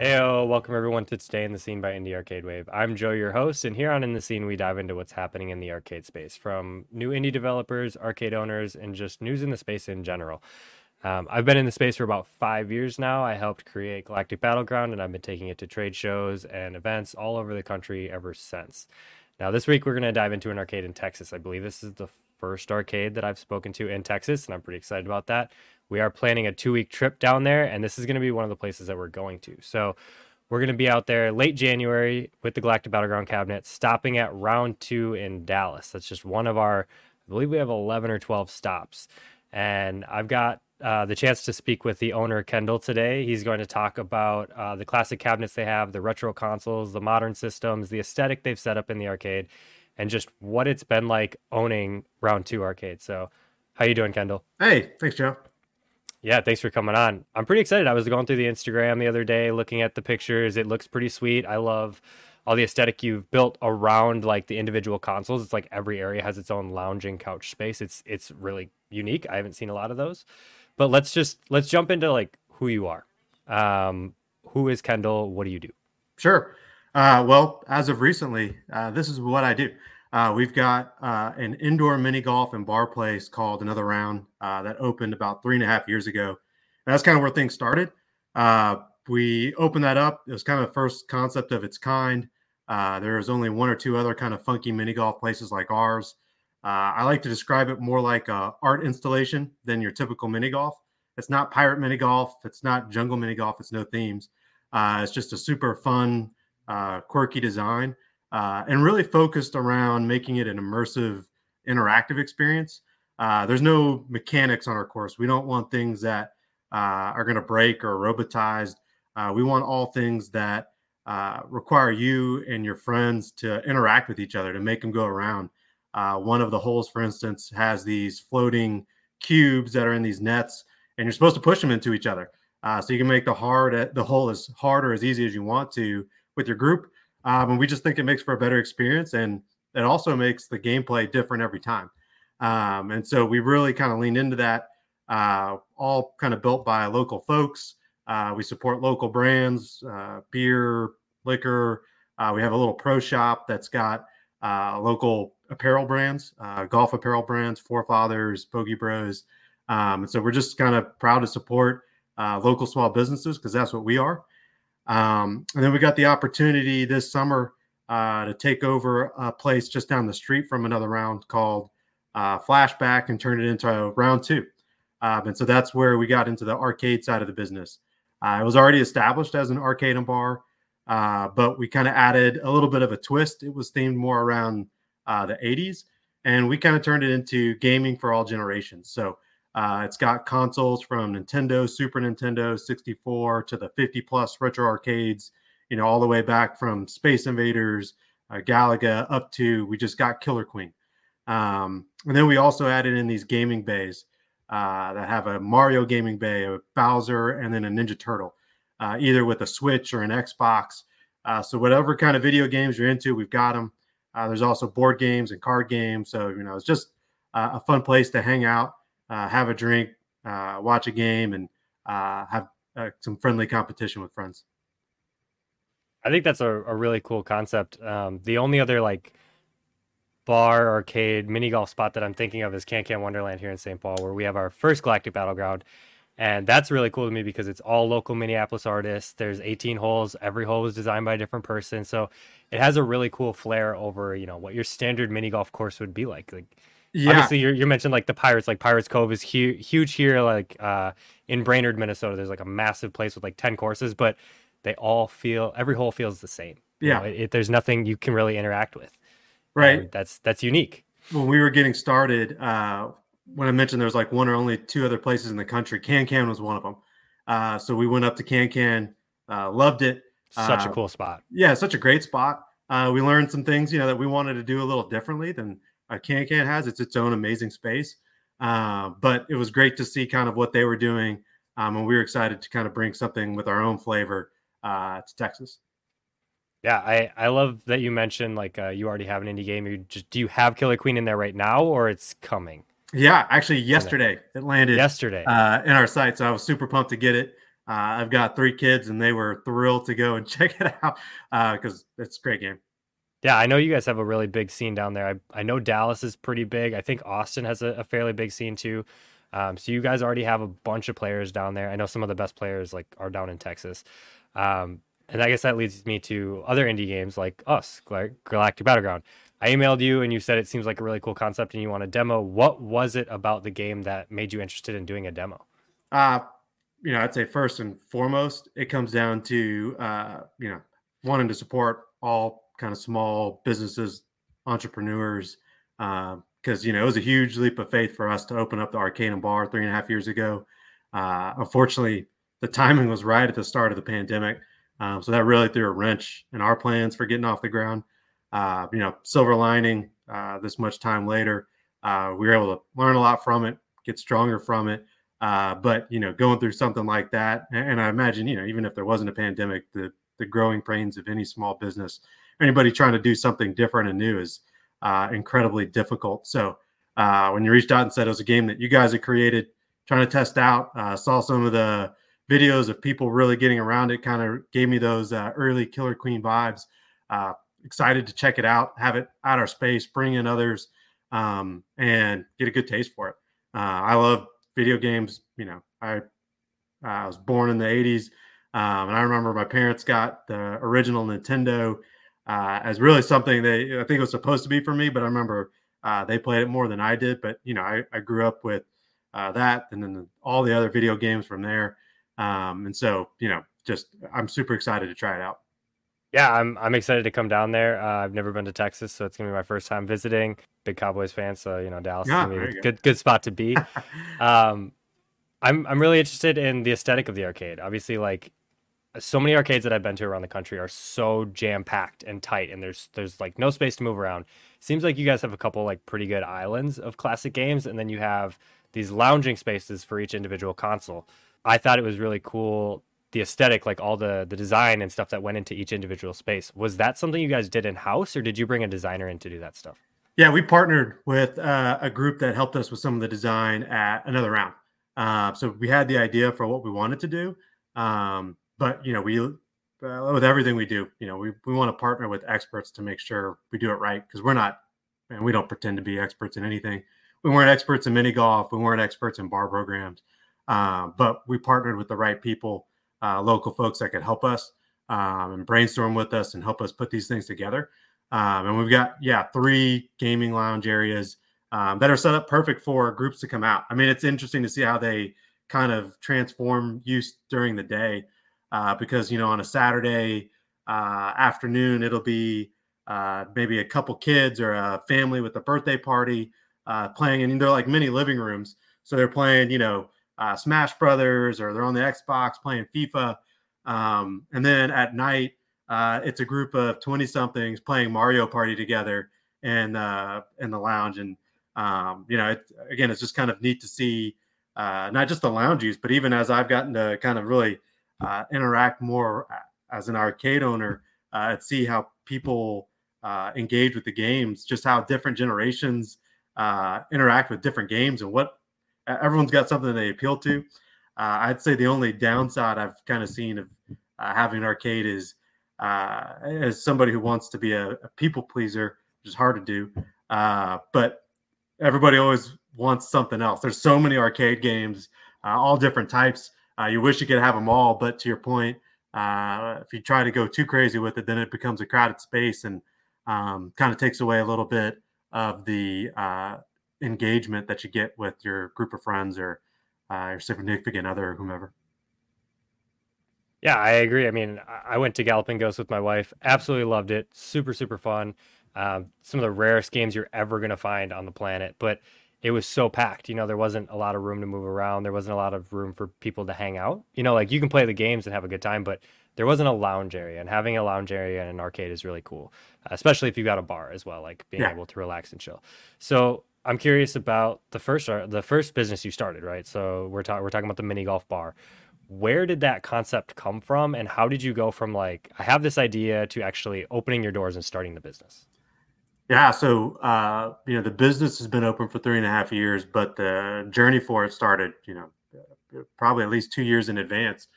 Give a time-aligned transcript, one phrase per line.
[0.00, 2.68] Heyo, welcome everyone to Today in the Scene by Indie Arcade Wave.
[2.72, 5.50] I'm Joe, your host, and here on In the Scene, we dive into what's happening
[5.50, 9.56] in the arcade space from new indie developers, arcade owners, and just news in the
[9.56, 10.42] space in general.
[11.04, 13.24] Um, I've been in the space for about five years now.
[13.24, 17.14] I helped create Galactic Battleground, and I've been taking it to trade shows and events
[17.14, 18.88] all over the country ever since.
[19.38, 21.32] Now, this week, we're going to dive into an arcade in Texas.
[21.32, 22.08] I believe this is the
[22.40, 25.52] first arcade that I've spoken to in Texas, and I'm pretty excited about that
[25.88, 28.30] we are planning a two week trip down there, and this is going to be
[28.30, 29.56] one of the places that we're going to.
[29.60, 29.96] So
[30.50, 34.34] we're going to be out there late January with the Galactic Battleground cabinet, stopping at
[34.34, 35.90] round two in Dallas.
[35.90, 36.86] That's just one of our,
[37.26, 39.08] I believe we have 11 or 12 stops.
[39.52, 43.24] And I've got uh, the chance to speak with the owner, Kendall, today.
[43.24, 47.00] He's going to talk about uh, the classic cabinets they have, the retro consoles, the
[47.00, 49.46] modern systems, the aesthetic they've set up in the arcade,
[49.96, 53.00] and just what it's been like owning round two arcade.
[53.00, 53.30] So,
[53.74, 54.44] how are you doing, Kendall?
[54.58, 55.36] Hey, thanks, Joe.
[56.24, 57.26] Yeah, thanks for coming on.
[57.34, 57.86] I'm pretty excited.
[57.86, 60.56] I was going through the Instagram the other day looking at the pictures.
[60.56, 61.44] It looks pretty sweet.
[61.44, 62.00] I love
[62.46, 65.42] all the aesthetic you've built around like the individual consoles.
[65.42, 67.82] It's like every area has its own lounging couch space.
[67.82, 69.26] It's it's really unique.
[69.28, 70.24] I haven't seen a lot of those.
[70.78, 73.04] But let's just let's jump into like who you are.
[73.46, 74.14] Um,
[74.48, 75.30] who is Kendall?
[75.30, 75.70] What do you do?
[76.16, 76.56] Sure.
[76.94, 79.68] Uh, well, as of recently, uh, this is what I do.
[80.14, 84.62] Uh, we've got uh, an indoor mini golf and bar place called Another Round uh,
[84.62, 86.36] that opened about three and a half years ago.
[86.86, 87.90] That's kind of where things started.
[88.36, 88.76] Uh,
[89.08, 90.22] we opened that up.
[90.28, 92.28] It was kind of the first concept of its kind.
[92.68, 95.72] Uh, there was only one or two other kind of funky mini golf places like
[95.72, 96.14] ours.
[96.62, 100.48] Uh, I like to describe it more like a art installation than your typical mini
[100.48, 100.76] golf.
[101.18, 102.36] It's not pirate mini golf.
[102.44, 103.56] It's not jungle mini golf.
[103.58, 104.28] It's no themes.
[104.72, 106.30] it's just a super fun,
[107.08, 107.96] quirky design
[108.34, 111.24] uh, and really focused around making it an immersive,
[111.68, 112.80] interactive experience.
[113.20, 115.20] Uh, there's no mechanics on our course.
[115.20, 116.32] We don't want things that
[116.72, 118.74] uh, are going to break or robotized.
[119.14, 120.72] Uh, we want all things that
[121.06, 125.04] uh, require you and your friends to interact with each other to make them go
[125.04, 125.48] around.
[125.94, 128.84] Uh, one of the holes, for instance, has these floating
[129.20, 130.64] cubes that are in these nets,
[130.98, 132.32] and you're supposed to push them into each other.
[132.80, 135.44] so you can make the hard the hole as hard or as easy as you
[135.44, 136.04] want to
[136.36, 136.90] with your group
[137.24, 139.40] um, and we just think it makes for a better experience, and
[139.74, 141.90] it also makes the gameplay different every time.
[142.40, 144.68] Um, and so we really kind of lean into that.
[145.08, 147.74] Uh, all kind of built by local folks.
[148.06, 150.90] Uh, we support local brands, uh, beer,
[151.24, 151.84] liquor.
[152.18, 154.04] Uh, we have a little pro shop that's got
[154.42, 159.24] uh, local apparel brands, uh, golf apparel brands, Forefathers, Bogey Bros.
[159.68, 161.82] Um, and so we're just kind of proud to support
[162.18, 164.24] local small businesses because that's what we are.
[164.86, 167.54] Um, and then we got the opportunity this summer
[167.88, 171.70] uh, to take over a place just down the street from another round called
[172.14, 174.44] uh, Flashback and turn it into a round two.
[175.02, 177.78] Um, and so that's where we got into the arcade side of the business.
[178.22, 180.42] Uh, it was already established as an arcade and bar,
[180.86, 183.42] uh, but we kind of added a little bit of a twist.
[183.42, 184.66] It was themed more around
[185.06, 185.84] uh, the 80s,
[186.24, 188.90] and we kind of turned it into gaming for all generations.
[188.90, 189.18] So
[189.54, 195.30] uh, it's got consoles from Nintendo, Super Nintendo, 64 to the 50 plus retro arcades,
[195.70, 197.94] you know, all the way back from Space Invaders,
[198.30, 200.72] uh, Galaga up to we just got Killer Queen.
[201.28, 204.06] Um, and then we also added in these gaming bays
[204.50, 208.34] uh, that have a Mario gaming bay, a Bowser, and then a Ninja Turtle,
[208.80, 210.82] uh, either with a Switch or an Xbox.
[211.24, 213.72] Uh, so whatever kind of video games you're into, we've got them.
[214.14, 216.10] Uh, there's also board games and card games.
[216.10, 216.88] So you know, it's just
[217.34, 218.74] a fun place to hang out
[219.14, 219.90] uh, have a drink,
[220.24, 221.48] uh, watch a game, and
[221.86, 224.44] uh, have uh, some friendly competition with friends.
[226.04, 227.80] I think that's a, a really cool concept.
[227.80, 229.12] Um, the only other like
[230.24, 233.56] bar, arcade, mini golf spot that I'm thinking of is Can Can Wonderland here in
[233.56, 233.80] St.
[233.80, 235.62] Paul, where we have our first Galactic Battleground.
[236.18, 239.12] And that's really cool to me because it's all local Minneapolis artists.
[239.12, 240.14] There's 18 holes.
[240.20, 241.84] Every hole was designed by a different person.
[241.84, 242.08] So
[242.52, 245.80] it has a really cool flair over, you know, what your standard mini golf course
[245.80, 246.32] would be like.
[246.32, 246.56] Like
[246.94, 247.10] yeah.
[247.10, 250.56] Obviously, you you mentioned like the Pirates, like Pirates Cove is hu- huge here, like
[250.60, 250.92] uh,
[251.28, 252.16] in Brainerd, Minnesota.
[252.16, 254.16] There's like a massive place with like ten courses, but
[254.62, 256.56] they all feel every hole feels the same.
[256.80, 258.96] Yeah, you know, it, it, there's nothing you can really interact with.
[259.54, 259.80] Right.
[259.80, 260.84] And that's that's unique.
[261.12, 262.92] When we were getting started, uh,
[263.34, 265.80] when I mentioned there was like one or only two other places in the country,
[265.80, 266.76] Can Can was one of them.
[267.26, 268.94] Uh, so we went up to Can Can,
[269.28, 270.02] uh, loved it.
[270.30, 271.22] Such a uh, cool spot.
[271.30, 272.44] Yeah, such a great spot.
[272.68, 275.32] Uh, we learned some things, you know, that we wanted to do a little differently
[275.32, 275.60] than
[275.94, 276.66] uh, Can Can has.
[276.66, 277.96] It's its own amazing space.
[278.40, 281.22] Uh, but it was great to see kind of what they were doing.
[281.56, 284.32] Um, and we were excited to kind of bring something with our own flavor
[284.62, 285.58] uh, to Texas.
[286.62, 289.66] Yeah, I, I love that you mentioned like uh, you already have an indie game.
[289.66, 292.64] You just do you have Killer Queen in there right now, or it's coming?
[292.94, 296.88] Yeah, actually, yesterday it landed yesterday uh, in our site, so I was super pumped
[296.90, 297.34] to get it.
[297.68, 300.96] Uh, I've got three kids, and they were thrilled to go and check it out
[301.30, 302.58] because uh, it's a great game.
[303.24, 305.08] Yeah, I know you guys have a really big scene down there.
[305.08, 306.74] I, I know Dallas is pretty big.
[306.74, 308.84] I think Austin has a, a fairly big scene too.
[309.32, 311.70] Um, so you guys already have a bunch of players down there.
[311.70, 313.82] I know some of the best players like are down in Texas.
[314.34, 318.66] Um, and I guess that leads me to other indie games like us, like Galactic
[318.66, 319.02] Battleground.
[319.40, 321.70] I emailed you and you said it seems like a really cool concept and you
[321.70, 322.20] want a demo.
[322.20, 325.44] What was it about the game that made you interested in doing a demo?
[325.92, 326.20] Uh,
[326.82, 330.60] you know, I'd say first and foremost, it comes down to uh, you know
[331.04, 334.02] wanting to support all kind of small businesses,
[334.46, 335.38] entrepreneurs,
[335.78, 338.58] because uh, you know it was a huge leap of faith for us to open
[338.58, 340.46] up the and bar three and a half years ago.
[340.92, 342.06] Uh, unfortunately,
[342.40, 344.38] the timing was right at the start of the pandemic,
[344.80, 347.82] um, so that really threw a wrench in our plans for getting off the ground.
[348.32, 351.46] Uh, you know, silver lining, uh, this much time later,
[351.84, 354.84] uh, we were able to learn a lot from it, get stronger from it.
[355.20, 358.64] Uh, but you know, going through something like that, and I imagine you know, even
[358.64, 362.00] if there wasn't a pandemic, the the growing pains of any small business,
[362.40, 364.40] anybody trying to do something different and new is
[364.82, 366.26] uh, incredibly difficult.
[366.26, 366.58] So
[366.96, 369.02] uh, when you reached out and said it was a game that you guys had
[369.02, 369.48] created,
[369.88, 371.92] trying to test out, uh, saw some of the
[372.30, 375.94] videos of people really getting around it, kind of gave me those uh, early Killer
[375.94, 376.62] Queen vibes.
[377.10, 377.32] Uh,
[377.64, 380.68] excited to check it out, have it at our space, bring in others,
[381.12, 383.16] um, and get a good taste for it.
[383.54, 384.26] I love
[384.56, 385.20] video games.
[385.36, 386.02] You know, I
[386.82, 388.10] I was born in the '80s,
[388.52, 391.78] um, and I remember my parents got the original Nintendo
[392.26, 395.02] uh, as really something they I think it was supposed to be for me, but
[395.02, 397.20] I remember uh, they played it more than I did.
[397.20, 398.62] But you know, I, I grew up with
[399.12, 401.76] uh, that, and then the, all the other video games from there.
[402.18, 405.40] Um, and so, you know, just I'm super excited to try it out.
[406.12, 407.80] Yeah, I'm I'm excited to come down there.
[407.80, 410.36] Uh, I've never been to Texas, so it's gonna be my first time visiting.
[410.64, 413.56] Big Cowboys fan, so you know Dallas yeah, is a good good spot to be.
[414.20, 414.72] um,
[415.42, 417.58] I'm I'm really interested in the aesthetic of the arcade.
[417.58, 418.30] Obviously, like
[418.98, 422.22] so many arcades that I've been to around the country are so jam packed and
[422.22, 424.24] tight, and there's there's like no space to move around.
[424.60, 427.78] Seems like you guys have a couple like pretty good islands of classic games, and
[427.78, 428.38] then you have
[428.72, 431.06] these lounging spaces for each individual console.
[431.44, 432.82] I thought it was really cool
[433.12, 436.52] the aesthetic, like all the the design and stuff that went into each individual space.
[436.54, 439.18] Was that something you guys did in house, or did you bring a designer in
[439.20, 439.78] to do that stuff?
[440.16, 443.64] Yeah, we partnered with uh, a group that helped us with some of the design
[443.64, 444.54] at another round.
[444.96, 447.36] Uh, so we had the idea for what we wanted to do,
[447.74, 451.68] um, but you know, we uh, with everything we do, you know, we we want
[451.68, 454.60] to partner with experts to make sure we do it right because we're not,
[455.10, 456.82] and we don't pretend to be experts in anything.
[457.22, 458.52] We weren't experts in mini golf.
[458.52, 460.02] We weren't experts in bar programs,
[460.48, 462.66] uh, but we partnered with the right people
[463.02, 464.52] uh, local folks that could help us
[464.88, 467.70] um, and brainstorm with us and help us put these things together.
[468.12, 471.16] Um, and we've got, yeah, three gaming lounge areas
[471.52, 473.64] um, that are set up perfect for groups to come out.
[473.70, 475.14] I mean, it's interesting to see how they
[475.48, 478.04] kind of transform use during the day
[478.52, 480.30] uh, because, you know, on a Saturday
[480.66, 482.50] uh, afternoon, it'll be
[482.86, 486.30] uh, maybe a couple kids or a family with a birthday party
[486.66, 488.56] uh, playing, and they're like mini living rooms.
[488.82, 493.16] So they're playing, you know, uh, Smash Brothers or they're on the Xbox playing FIFA.
[493.64, 495.32] Um, and then at night,
[495.68, 499.10] uh, it's a group of 20 somethings playing Mario Party together
[499.42, 500.98] in, uh, in the lounge.
[500.98, 501.16] And,
[501.56, 504.16] um, you know, it, again, it's just kind of neat to see
[504.56, 507.58] uh, not just the lounge use, but even as I've gotten to kind of really
[508.00, 509.26] uh, interact more
[509.72, 510.82] as an arcade owner,
[511.12, 512.68] uh, and see how people
[513.02, 515.98] uh, engage with the games, just how different generations
[516.36, 518.38] uh, interact with different games and what
[518.86, 520.44] everyone's got something they appeal to.
[520.96, 523.48] Uh, I'd say the only downside I've kind of seen of
[523.98, 525.14] uh, having an arcade is
[525.58, 529.42] uh, as somebody who wants to be a, a people pleaser, which is hard to
[529.42, 529.70] do.
[530.10, 531.02] Uh, but
[531.60, 533.40] everybody always wants something else.
[533.40, 534.88] There's so many arcade games,
[535.24, 536.30] uh, all different types.
[536.58, 538.56] Uh, you wish you could have them all, but to your point,
[538.94, 542.44] if you try to go too crazy with it, then it becomes a crowded space
[542.44, 542.62] and
[543.06, 544.80] um, kind of takes away a little bit
[545.12, 545.90] of the
[546.82, 549.40] engagement that you get with your group of friends or
[549.90, 551.52] uh, your significant other or whomever.
[553.42, 554.06] Yeah, I agree.
[554.06, 556.14] I mean, I went to Galloping Ghost with my wife.
[556.22, 557.08] Absolutely loved it.
[557.12, 558.14] Super, super fun.
[558.56, 561.80] Um, some of the rarest games you're ever going to find on the planet, but
[562.24, 563.10] it was so packed.
[563.10, 564.82] You know, there wasn't a lot of room to move around.
[564.82, 566.82] There wasn't a lot of room for people to hang out.
[566.94, 568.80] You know, like you can play the games and have a good time, but
[569.16, 570.20] there wasn't a lounge area.
[570.20, 572.32] And having a lounge area in an arcade is really cool,
[572.70, 574.52] especially if you got a bar as well, like being yeah.
[574.52, 575.42] able to relax and chill.
[575.78, 579.46] So I'm curious about the first uh, the first business you started, right?
[579.46, 581.34] So we're talking we're talking about the mini golf bar.
[581.88, 585.42] Where did that concept come from, and how did you go from like I have
[585.42, 588.26] this idea to actually opening your doors and starting the business?
[589.10, 592.32] Yeah, so uh, you know the business has been open for three and a half
[592.32, 594.88] years, but the journey for it started, you know,
[595.78, 597.28] probably at least two years in advance.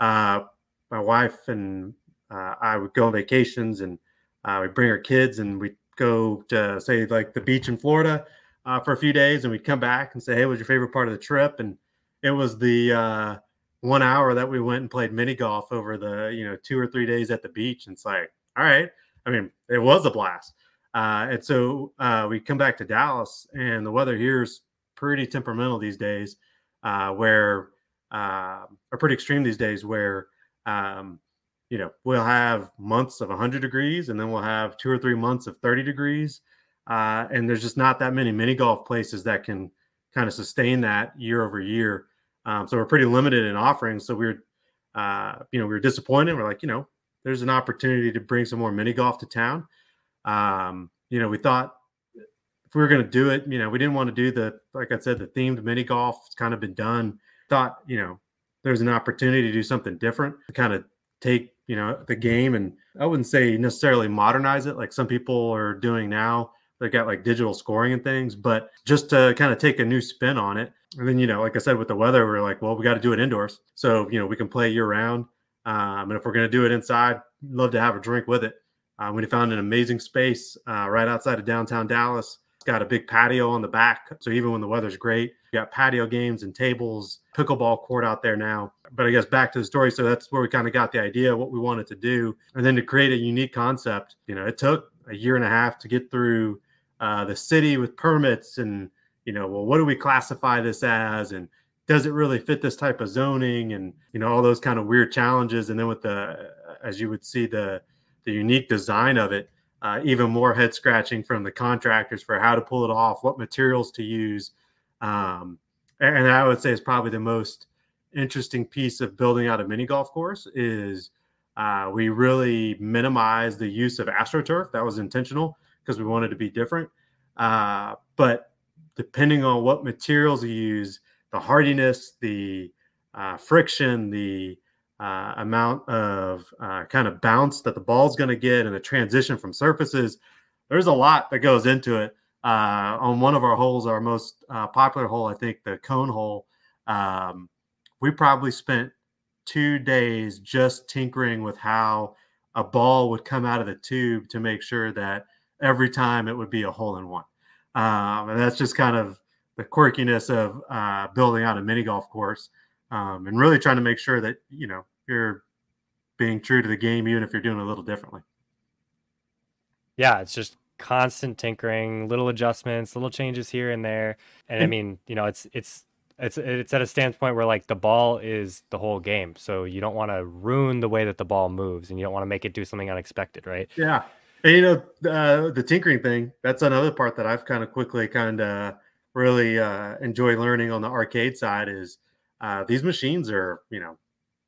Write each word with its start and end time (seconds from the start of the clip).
uh, 0.00 0.42
my 0.90 1.00
wife 1.00 1.48
and 1.48 1.94
uh, 2.30 2.54
I 2.62 2.76
would 2.78 2.94
go 2.94 3.06
on 3.08 3.12
vacations 3.12 3.80
and 3.82 3.98
uh, 4.44 4.60
we 4.62 4.68
bring 4.68 4.90
our 4.90 4.98
kids 4.98 5.38
and 5.40 5.60
we'd 5.60 5.76
go 5.96 6.42
to 6.50 6.80
say 6.80 7.06
like 7.06 7.34
the 7.34 7.40
beach 7.42 7.68
in 7.68 7.78
Florida 7.78 8.26
uh, 8.66 8.80
for 8.80 8.92
a 8.92 8.96
few 8.98 9.12
days 9.12 9.44
and 9.44 9.52
we'd 9.52 9.64
come 9.64 9.80
back 9.80 10.14
and 10.14 10.22
say, 10.22 10.34
Hey, 10.36 10.46
what 10.46 10.50
was 10.52 10.60
your 10.60 10.66
favorite 10.66 10.92
part 10.92 11.08
of 11.08 11.14
the 11.14 11.18
trip? 11.20 11.60
And 11.60 11.76
it 12.22 12.30
was 12.32 12.58
the 12.58 12.92
uh, 12.92 13.36
one 13.82 14.02
hour 14.02 14.34
that 14.34 14.48
we 14.50 14.60
went 14.60 14.82
and 14.82 14.90
played 14.90 15.12
mini 15.12 15.34
golf 15.34 15.72
over 15.72 15.98
the, 15.98 16.32
you 16.34 16.44
know, 16.46 16.56
two 16.62 16.78
or 16.78 16.86
three 16.86 17.06
days 17.06 17.30
at 17.30 17.42
the 17.42 17.48
beach. 17.50 17.86
And 17.86 17.94
it's 17.94 18.04
like, 18.06 18.30
all 18.56 18.64
right. 18.64 18.90
I 19.26 19.30
mean, 19.30 19.50
it 19.70 19.78
was 19.78 20.06
a 20.06 20.10
blast. 20.10 20.54
Uh, 20.96 21.28
and 21.30 21.44
so 21.44 21.92
uh, 21.98 22.26
we 22.28 22.40
come 22.40 22.56
back 22.56 22.74
to 22.78 22.84
Dallas 22.84 23.46
and 23.52 23.84
the 23.84 23.92
weather 23.92 24.16
here 24.16 24.42
is 24.42 24.62
pretty 24.94 25.26
temperamental 25.26 25.78
these 25.78 25.98
days, 25.98 26.36
uh, 26.84 27.10
where, 27.10 27.68
uh, 28.12 28.64
are 28.92 28.98
pretty 28.98 29.12
extreme 29.12 29.42
these 29.42 29.58
days 29.58 29.84
where, 29.84 30.28
um, 30.64 31.20
you 31.68 31.76
know, 31.76 31.90
we'll 32.04 32.24
have 32.24 32.70
months 32.78 33.20
of 33.20 33.28
100 33.28 33.60
degrees 33.60 34.08
and 34.08 34.18
then 34.18 34.30
we'll 34.32 34.40
have 34.40 34.78
two 34.78 34.88
or 34.88 34.96
three 34.96 35.14
months 35.14 35.46
of 35.46 35.58
30 35.58 35.82
degrees. 35.82 36.40
Uh, 36.86 37.26
and 37.30 37.46
there's 37.46 37.60
just 37.60 37.76
not 37.76 37.98
that 37.98 38.14
many 38.14 38.32
mini 38.32 38.54
golf 38.54 38.86
places 38.86 39.22
that 39.22 39.44
can 39.44 39.70
kind 40.14 40.26
of 40.26 40.32
sustain 40.32 40.80
that 40.80 41.12
year 41.20 41.44
over 41.44 41.60
year. 41.60 42.06
Um, 42.46 42.66
so 42.66 42.78
we're 42.78 42.86
pretty 42.86 43.04
limited 43.04 43.44
in 43.44 43.54
offerings. 43.54 44.06
So 44.06 44.14
we 44.14 44.26
are 44.28 44.42
uh, 44.94 45.44
you 45.52 45.60
know, 45.60 45.66
we 45.66 45.74
were 45.74 45.80
disappointed. 45.80 46.34
We're 46.34 46.48
like, 46.48 46.62
you 46.62 46.68
know, 46.68 46.88
there's 47.22 47.42
an 47.42 47.50
opportunity 47.50 48.10
to 48.10 48.20
bring 48.20 48.46
some 48.46 48.58
more 48.58 48.72
mini 48.72 48.94
golf 48.94 49.18
to 49.18 49.26
town. 49.26 49.66
Um, 50.26 50.90
you 51.08 51.20
know, 51.20 51.28
we 51.28 51.38
thought 51.38 51.76
if 52.14 52.74
we 52.74 52.80
were 52.80 52.88
going 52.88 53.02
to 53.02 53.08
do 53.08 53.30
it, 53.30 53.44
you 53.46 53.58
know, 53.58 53.70
we 53.70 53.78
didn't 53.78 53.94
want 53.94 54.08
to 54.08 54.14
do 54.14 54.30
the, 54.30 54.58
like 54.74 54.92
I 54.92 54.98
said, 54.98 55.18
the 55.18 55.28
themed 55.28 55.62
mini 55.62 55.84
golf. 55.84 56.22
It's 56.26 56.34
kind 56.34 56.52
of 56.52 56.60
been 56.60 56.74
done. 56.74 57.18
Thought, 57.48 57.78
you 57.86 57.96
know, 57.96 58.18
there's 58.64 58.80
an 58.80 58.88
opportunity 58.88 59.42
to 59.42 59.52
do 59.52 59.62
something 59.62 59.96
different 59.96 60.34
to 60.48 60.52
kind 60.52 60.72
of 60.72 60.84
take 61.20 61.54
you 61.66 61.76
know 61.76 61.98
the 62.06 62.16
game 62.16 62.54
and 62.54 62.72
i 63.00 63.06
wouldn't 63.06 63.26
say 63.26 63.56
necessarily 63.56 64.08
modernize 64.08 64.66
it 64.66 64.76
like 64.76 64.92
some 64.92 65.06
people 65.06 65.50
are 65.50 65.74
doing 65.74 66.08
now 66.08 66.50
They've 66.78 66.92
got 66.92 67.06
like 67.06 67.24
digital 67.24 67.54
scoring 67.54 67.94
and 67.94 68.04
things 68.04 68.34
but 68.34 68.70
just 68.84 69.08
to 69.10 69.34
kind 69.38 69.52
of 69.52 69.58
take 69.58 69.78
a 69.78 69.84
new 69.84 70.00
spin 70.00 70.36
on 70.36 70.58
it 70.58 70.72
and 70.98 71.08
then 71.08 71.18
you 71.18 71.26
know 71.26 71.40
like 71.40 71.56
i 71.56 71.58
said 71.58 71.76
with 71.76 71.88
the 71.88 71.96
weather 71.96 72.26
we're 72.26 72.42
like 72.42 72.60
well 72.60 72.76
we 72.76 72.84
got 72.84 72.94
to 72.94 73.00
do 73.00 73.12
it 73.12 73.20
indoors 73.20 73.60
so 73.74 74.10
you 74.10 74.18
know 74.18 74.26
we 74.26 74.36
can 74.36 74.48
play 74.48 74.68
year 74.68 74.86
round 74.86 75.24
um, 75.64 76.10
and 76.10 76.12
if 76.12 76.24
we're 76.24 76.32
going 76.32 76.44
to 76.44 76.50
do 76.50 76.66
it 76.66 76.72
inside 76.72 77.20
love 77.48 77.70
to 77.70 77.80
have 77.80 77.96
a 77.96 78.00
drink 78.00 78.26
with 78.26 78.44
it 78.44 78.56
uh, 78.98 79.12
we 79.12 79.24
found 79.26 79.52
an 79.52 79.58
amazing 79.58 80.00
space 80.00 80.56
uh, 80.68 80.88
right 80.88 81.08
outside 81.08 81.38
of 81.38 81.44
downtown 81.44 81.86
dallas 81.86 82.38
it's 82.54 82.64
got 82.64 82.82
a 82.82 82.86
big 82.86 83.06
patio 83.06 83.50
on 83.50 83.62
the 83.62 83.68
back 83.68 84.08
so 84.20 84.30
even 84.30 84.52
when 84.52 84.60
the 84.60 84.68
weather's 84.68 84.96
great 84.96 85.32
you 85.56 85.62
got 85.62 85.70
patio 85.70 86.06
games 86.06 86.42
and 86.42 86.54
tables, 86.54 87.20
pickleball 87.34 87.82
court 87.82 88.04
out 88.04 88.22
there 88.22 88.36
now. 88.36 88.72
But 88.92 89.06
I 89.06 89.10
guess 89.10 89.24
back 89.24 89.52
to 89.52 89.58
the 89.58 89.64
story. 89.64 89.90
So 89.90 90.02
that's 90.02 90.30
where 90.30 90.42
we 90.42 90.48
kind 90.48 90.66
of 90.66 90.72
got 90.72 90.92
the 90.92 91.00
idea, 91.00 91.36
what 91.36 91.50
we 91.50 91.58
wanted 91.58 91.86
to 91.88 91.96
do. 91.96 92.36
And 92.54 92.64
then 92.64 92.76
to 92.76 92.82
create 92.82 93.12
a 93.12 93.16
unique 93.16 93.54
concept, 93.54 94.16
you 94.26 94.34
know, 94.34 94.46
it 94.46 94.58
took 94.58 94.92
a 95.08 95.14
year 95.14 95.36
and 95.36 95.44
a 95.44 95.48
half 95.48 95.78
to 95.78 95.88
get 95.88 96.10
through 96.10 96.60
uh, 97.00 97.24
the 97.24 97.36
city 97.36 97.78
with 97.78 97.96
permits 97.96 98.58
and, 98.58 98.90
you 99.24 99.32
know, 99.32 99.46
well, 99.46 99.64
what 99.64 99.78
do 99.78 99.84
we 99.84 99.96
classify 99.96 100.60
this 100.60 100.82
as? 100.82 101.32
And 101.32 101.48
does 101.86 102.04
it 102.04 102.12
really 102.12 102.38
fit 102.38 102.60
this 102.60 102.76
type 102.76 103.00
of 103.00 103.08
zoning? 103.08 103.72
And, 103.72 103.94
you 104.12 104.20
know, 104.20 104.28
all 104.28 104.42
those 104.42 104.60
kind 104.60 104.78
of 104.78 104.86
weird 104.86 105.10
challenges. 105.10 105.70
And 105.70 105.78
then 105.78 105.86
with 105.88 106.02
the, 106.02 106.50
as 106.84 107.00
you 107.00 107.08
would 107.08 107.24
see, 107.24 107.46
the, 107.46 107.80
the 108.26 108.32
unique 108.32 108.68
design 108.68 109.16
of 109.16 109.32
it, 109.32 109.48
uh, 109.80 110.00
even 110.04 110.30
more 110.30 110.52
head 110.52 110.74
scratching 110.74 111.22
from 111.22 111.42
the 111.42 111.50
contractors 111.50 112.22
for 112.22 112.38
how 112.38 112.54
to 112.54 112.60
pull 112.60 112.84
it 112.84 112.90
off, 112.90 113.24
what 113.24 113.38
materials 113.38 113.90
to 113.92 114.02
use, 114.02 114.50
um, 115.00 115.58
and 116.00 116.28
I 116.28 116.46
would 116.46 116.60
say 116.60 116.72
is 116.72 116.80
probably 116.80 117.10
the 117.10 117.20
most 117.20 117.66
interesting 118.14 118.64
piece 118.66 119.00
of 119.00 119.16
building 119.16 119.46
out 119.46 119.60
a 119.60 119.66
mini 119.66 119.86
golf 119.86 120.10
course 120.10 120.46
is 120.54 121.10
uh, 121.56 121.90
we 121.92 122.08
really 122.10 122.76
minimize 122.78 123.56
the 123.56 123.68
use 123.68 123.98
of 123.98 124.08
astroturf. 124.08 124.70
That 124.72 124.84
was 124.84 124.98
intentional 124.98 125.56
because 125.82 125.98
we 125.98 126.04
wanted 126.04 126.28
to 126.28 126.36
be 126.36 126.50
different. 126.50 126.90
Uh, 127.36 127.94
but 128.16 128.52
depending 128.94 129.44
on 129.44 129.62
what 129.62 129.84
materials 129.84 130.44
you 130.44 130.50
use, 130.50 131.00
the 131.32 131.40
hardiness, 131.40 132.12
the 132.20 132.72
uh, 133.14 133.36
friction, 133.36 134.10
the 134.10 134.58
uh, 135.00 135.34
amount 135.36 135.88
of 135.88 136.44
uh, 136.60 136.84
kind 136.84 137.06
of 137.06 137.20
bounce 137.20 137.60
that 137.62 137.74
the 137.74 137.80
ball's 137.80 138.16
going 138.16 138.30
to 138.30 138.36
get, 138.36 138.66
and 138.66 138.74
the 138.74 138.80
transition 138.80 139.36
from 139.36 139.52
surfaces, 139.52 140.18
there's 140.68 140.86
a 140.86 140.92
lot 140.92 141.30
that 141.30 141.40
goes 141.40 141.66
into 141.66 141.96
it. 141.96 142.14
Uh, 142.44 142.96
on 143.00 143.18
one 143.18 143.34
of 143.34 143.42
our 143.42 143.56
holes, 143.56 143.86
our 143.86 144.00
most 144.00 144.44
uh, 144.50 144.66
popular 144.68 145.08
hole, 145.08 145.26
I 145.26 145.34
think 145.34 145.58
the 145.64 145.78
cone 145.78 146.08
hole, 146.08 146.46
um, 146.86 147.48
we 148.00 148.10
probably 148.10 148.52
spent 148.52 148.92
two 149.46 149.78
days 149.78 150.38
just 150.38 150.88
tinkering 150.88 151.42
with 151.42 151.56
how 151.56 152.14
a 152.54 152.62
ball 152.62 153.10
would 153.10 153.24
come 153.24 153.44
out 153.44 153.60
of 153.60 153.66
the 153.66 153.74
tube 153.74 154.28
to 154.28 154.40
make 154.40 154.62
sure 154.62 154.92
that 154.92 155.26
every 155.60 155.90
time 155.90 156.28
it 156.28 156.36
would 156.36 156.50
be 156.50 156.62
a 156.62 156.70
hole 156.70 156.98
in 156.98 157.08
one. 157.08 157.24
Um, 157.74 158.30
and 158.30 158.38
that's 158.38 158.56
just 158.56 158.76
kind 158.76 158.96
of 158.96 159.18
the 159.56 159.64
quirkiness 159.64 160.30
of 160.30 160.62
uh, 160.70 161.08
building 161.14 161.44
out 161.44 161.58
a 161.58 161.62
mini 161.62 161.82
golf 161.82 162.08
course 162.10 162.50
um, 162.90 163.26
and 163.26 163.38
really 163.38 163.58
trying 163.58 163.76
to 163.76 163.82
make 163.82 163.98
sure 163.98 164.20
that, 164.20 164.36
you 164.50 164.66
know, 164.66 164.84
you're 165.08 165.42
being 166.18 166.40
true 166.40 166.62
to 166.62 166.68
the 166.68 166.76
game, 166.76 167.08
even 167.08 167.22
if 167.22 167.32
you're 167.32 167.42
doing 167.42 167.60
a 167.60 167.64
little 167.64 167.84
differently. 167.84 168.20
Yeah, 169.96 170.20
it's 170.20 170.34
just 170.34 170.56
constant 170.78 171.38
tinkering, 171.38 172.08
little 172.08 172.28
adjustments, 172.28 172.94
little 172.94 173.10
changes 173.10 173.50
here 173.50 173.70
and 173.70 173.84
there. 173.84 174.16
And 174.48 174.62
I 174.62 174.66
mean, 174.66 174.98
you 175.06 175.14
know, 175.14 175.26
it's 175.26 175.46
it's 175.52 175.84
it's 176.18 176.38
it's 176.38 176.72
at 176.72 176.82
a 176.82 176.86
standpoint 176.86 177.34
where 177.34 177.44
like 177.44 177.66
the 177.66 177.76
ball 177.76 178.18
is 178.18 178.62
the 178.70 178.78
whole 178.78 179.00
game. 179.00 179.34
So 179.36 179.64
you 179.64 179.80
don't 179.80 179.94
want 179.94 180.10
to 180.10 180.24
ruin 180.24 180.80
the 180.80 180.88
way 180.88 181.04
that 181.04 181.18
the 181.18 181.24
ball 181.24 181.48
moves 181.48 181.90
and 181.90 181.98
you 181.98 182.04
don't 182.04 182.12
want 182.12 182.22
to 182.22 182.28
make 182.28 182.44
it 182.44 182.54
do 182.54 182.64
something 182.64 182.90
unexpected, 182.90 183.46
right? 183.46 183.68
Yeah. 183.76 184.04
And 184.44 184.54
you 184.54 184.62
know, 184.62 184.82
uh, 185.10 185.50
the 185.50 185.62
tinkering 185.62 186.02
thing, 186.02 186.32
that's 186.42 186.62
another 186.62 186.90
part 186.90 187.16
that 187.16 187.26
I've 187.26 187.44
kind 187.44 187.62
of 187.62 187.72
quickly 187.72 188.06
kind 188.06 188.40
of 188.40 188.74
really 189.14 189.58
uh, 189.58 189.96
enjoy 190.00 190.36
learning 190.36 190.70
on 190.70 190.82
the 190.82 190.88
arcade 190.88 191.36
side 191.36 191.68
is 191.68 191.98
uh, 192.40 192.64
these 192.64 192.82
machines 192.82 193.30
are, 193.30 193.60
you 193.70 193.80
know, 193.80 193.96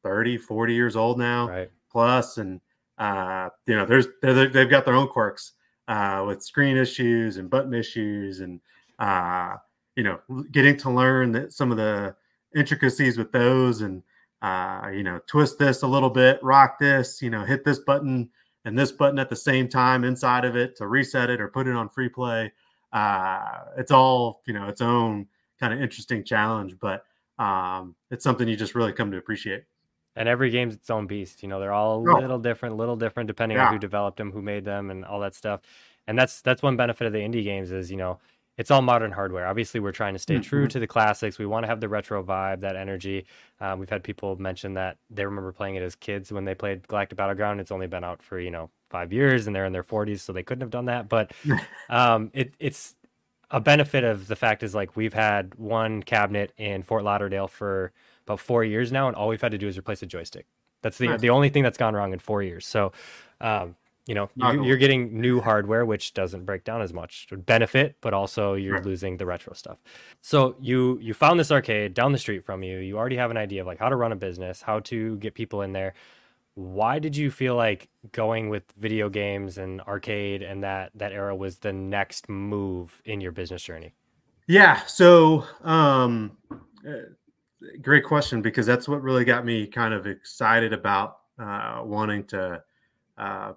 30, 0.02 0.36
40 0.38 0.74
years 0.74 0.96
old 0.96 1.18
now 1.18 1.48
right. 1.48 1.70
plus, 1.90 2.38
and 2.38 2.60
uh, 2.98 3.48
you 3.66 3.76
know, 3.76 3.86
there's 3.86 4.06
they've 4.22 4.70
got 4.70 4.84
their 4.84 4.94
own 4.94 5.08
quirks 5.08 5.52
uh, 5.86 6.24
with 6.26 6.42
screen 6.42 6.76
issues 6.76 7.36
and 7.36 7.50
button 7.50 7.74
issues, 7.74 8.40
and 8.40 8.60
uh, 8.98 9.54
you 9.96 10.02
know, 10.02 10.18
getting 10.52 10.76
to 10.78 10.90
learn 10.90 11.32
that 11.32 11.52
some 11.52 11.70
of 11.70 11.76
the 11.76 12.14
intricacies 12.54 13.18
with 13.18 13.32
those, 13.32 13.82
and 13.82 14.02
uh, 14.42 14.88
you 14.92 15.02
know, 15.02 15.20
twist 15.26 15.58
this 15.58 15.82
a 15.82 15.86
little 15.86 16.10
bit, 16.10 16.42
rock 16.42 16.78
this, 16.78 17.20
you 17.20 17.30
know, 17.30 17.44
hit 17.44 17.64
this 17.64 17.80
button 17.80 18.28
and 18.64 18.78
this 18.78 18.92
button 18.92 19.18
at 19.18 19.30
the 19.30 19.36
same 19.36 19.68
time 19.68 20.04
inside 20.04 20.44
of 20.44 20.56
it 20.56 20.76
to 20.76 20.86
reset 20.86 21.30
it 21.30 21.40
or 21.40 21.48
put 21.48 21.66
it 21.66 21.74
on 21.74 21.88
free 21.88 22.08
play. 22.08 22.52
Uh, 22.92 23.64
it's 23.76 23.90
all 23.90 24.42
you 24.46 24.54
know, 24.54 24.68
its 24.68 24.80
own 24.80 25.26
kind 25.60 25.72
of 25.72 25.80
interesting 25.80 26.24
challenge, 26.24 26.74
but 26.80 27.04
um, 27.38 27.94
it's 28.10 28.24
something 28.24 28.48
you 28.48 28.56
just 28.56 28.74
really 28.74 28.92
come 28.92 29.10
to 29.10 29.16
appreciate 29.16 29.64
and 30.18 30.28
every 30.28 30.50
game's 30.50 30.74
its 30.74 30.90
own 30.90 31.06
beast. 31.06 31.42
You 31.42 31.48
know, 31.48 31.60
they're 31.60 31.72
all 31.72 32.06
a 32.06 32.12
oh. 32.12 32.20
little 32.20 32.40
different, 32.40 32.76
little 32.76 32.96
different 32.96 33.28
depending 33.28 33.56
yeah. 33.56 33.68
on 33.68 33.72
who 33.72 33.78
developed 33.78 34.18
them, 34.18 34.32
who 34.32 34.42
made 34.42 34.64
them, 34.64 34.90
and 34.90 35.04
all 35.04 35.20
that 35.20 35.34
stuff. 35.34 35.60
And 36.06 36.18
that's 36.18 36.42
that's 36.42 36.60
one 36.60 36.76
benefit 36.76 37.06
of 37.06 37.12
the 37.12 37.20
indie 37.20 37.44
games 37.44 37.70
is 37.70 37.90
you 37.90 37.96
know 37.96 38.18
it's 38.56 38.72
all 38.72 38.82
modern 38.82 39.12
hardware. 39.12 39.46
Obviously, 39.46 39.78
we're 39.78 39.92
trying 39.92 40.14
to 40.14 40.18
stay 40.18 40.34
mm-hmm. 40.34 40.42
true 40.42 40.66
to 40.66 40.80
the 40.80 40.86
classics. 40.86 41.38
We 41.38 41.46
want 41.46 41.64
to 41.64 41.68
have 41.68 41.80
the 41.80 41.88
retro 41.88 42.24
vibe, 42.24 42.60
that 42.62 42.74
energy. 42.74 43.26
Um, 43.60 43.78
we've 43.78 43.88
had 43.88 44.02
people 44.02 44.34
mention 44.36 44.74
that 44.74 44.96
they 45.08 45.24
remember 45.24 45.52
playing 45.52 45.76
it 45.76 45.82
as 45.82 45.94
kids 45.94 46.32
when 46.32 46.44
they 46.44 46.56
played 46.56 46.86
Galactic 46.88 47.16
Battleground. 47.16 47.60
It's 47.60 47.70
only 47.70 47.86
been 47.86 48.02
out 48.02 48.20
for 48.20 48.40
you 48.40 48.50
know 48.50 48.70
five 48.90 49.12
years, 49.12 49.46
and 49.46 49.54
they're 49.54 49.66
in 49.66 49.72
their 49.72 49.84
40s, 49.84 50.20
so 50.20 50.32
they 50.32 50.42
couldn't 50.42 50.62
have 50.62 50.70
done 50.70 50.86
that. 50.86 51.08
But 51.08 51.30
um, 51.88 52.32
it, 52.34 52.54
it's 52.58 52.96
a 53.50 53.60
benefit 53.60 54.04
of 54.04 54.28
the 54.28 54.36
fact 54.36 54.62
is 54.62 54.74
like 54.74 54.96
we've 54.96 55.14
had 55.14 55.54
one 55.56 56.02
cabinet 56.02 56.52
in 56.58 56.82
Fort 56.82 57.04
Lauderdale 57.04 57.48
for 57.48 57.92
about 58.26 58.40
four 58.40 58.62
years 58.64 58.92
now, 58.92 59.08
and 59.08 59.16
all 59.16 59.28
we've 59.28 59.40
had 59.40 59.52
to 59.52 59.58
do 59.58 59.68
is 59.68 59.78
replace 59.78 60.02
a 60.02 60.06
joystick. 60.06 60.46
That's 60.82 60.98
the 60.98 61.08
nice. 61.08 61.20
the 61.20 61.30
only 61.30 61.48
thing 61.48 61.62
that's 61.62 61.78
gone 61.78 61.94
wrong 61.94 62.12
in 62.12 62.18
four 62.18 62.42
years. 62.42 62.66
So, 62.66 62.92
um, 63.40 63.74
you 64.06 64.14
know, 64.14 64.30
you, 64.36 64.64
you're 64.64 64.76
getting 64.76 65.20
new 65.20 65.40
hardware, 65.40 65.84
which 65.84 66.14
doesn't 66.14 66.44
break 66.44 66.64
down 66.64 66.82
as 66.82 66.92
much. 66.92 67.28
Benefit, 67.32 67.96
but 68.00 68.14
also 68.14 68.54
you're 68.54 68.74
right. 68.74 68.84
losing 68.84 69.16
the 69.16 69.26
retro 69.26 69.54
stuff. 69.54 69.78
So 70.20 70.56
you 70.60 70.98
you 71.00 71.14
found 71.14 71.40
this 71.40 71.50
arcade 71.50 71.94
down 71.94 72.12
the 72.12 72.18
street 72.18 72.44
from 72.44 72.62
you. 72.62 72.78
You 72.78 72.96
already 72.96 73.16
have 73.16 73.30
an 73.30 73.36
idea 73.36 73.62
of 73.62 73.66
like 73.66 73.78
how 73.78 73.88
to 73.88 73.96
run 73.96 74.12
a 74.12 74.16
business, 74.16 74.62
how 74.62 74.80
to 74.80 75.16
get 75.16 75.34
people 75.34 75.62
in 75.62 75.72
there. 75.72 75.94
Why 76.58 76.98
did 76.98 77.16
you 77.16 77.30
feel 77.30 77.54
like 77.54 77.88
going 78.10 78.48
with 78.48 78.64
video 78.76 79.08
games 79.08 79.58
and 79.58 79.80
arcade 79.82 80.42
and 80.42 80.64
that 80.64 80.90
that 80.96 81.12
era 81.12 81.36
was 81.36 81.58
the 81.58 81.72
next 81.72 82.28
move 82.28 83.00
in 83.04 83.20
your 83.20 83.30
business 83.30 83.62
journey? 83.62 83.94
Yeah. 84.48 84.84
So 84.86 85.44
um, 85.62 86.36
great 87.80 88.02
question 88.02 88.42
because 88.42 88.66
that's 88.66 88.88
what 88.88 89.02
really 89.02 89.24
got 89.24 89.44
me 89.44 89.68
kind 89.68 89.94
of 89.94 90.08
excited 90.08 90.72
about 90.72 91.18
uh, 91.38 91.82
wanting 91.84 92.24
to 92.24 92.60
uh, 93.18 93.52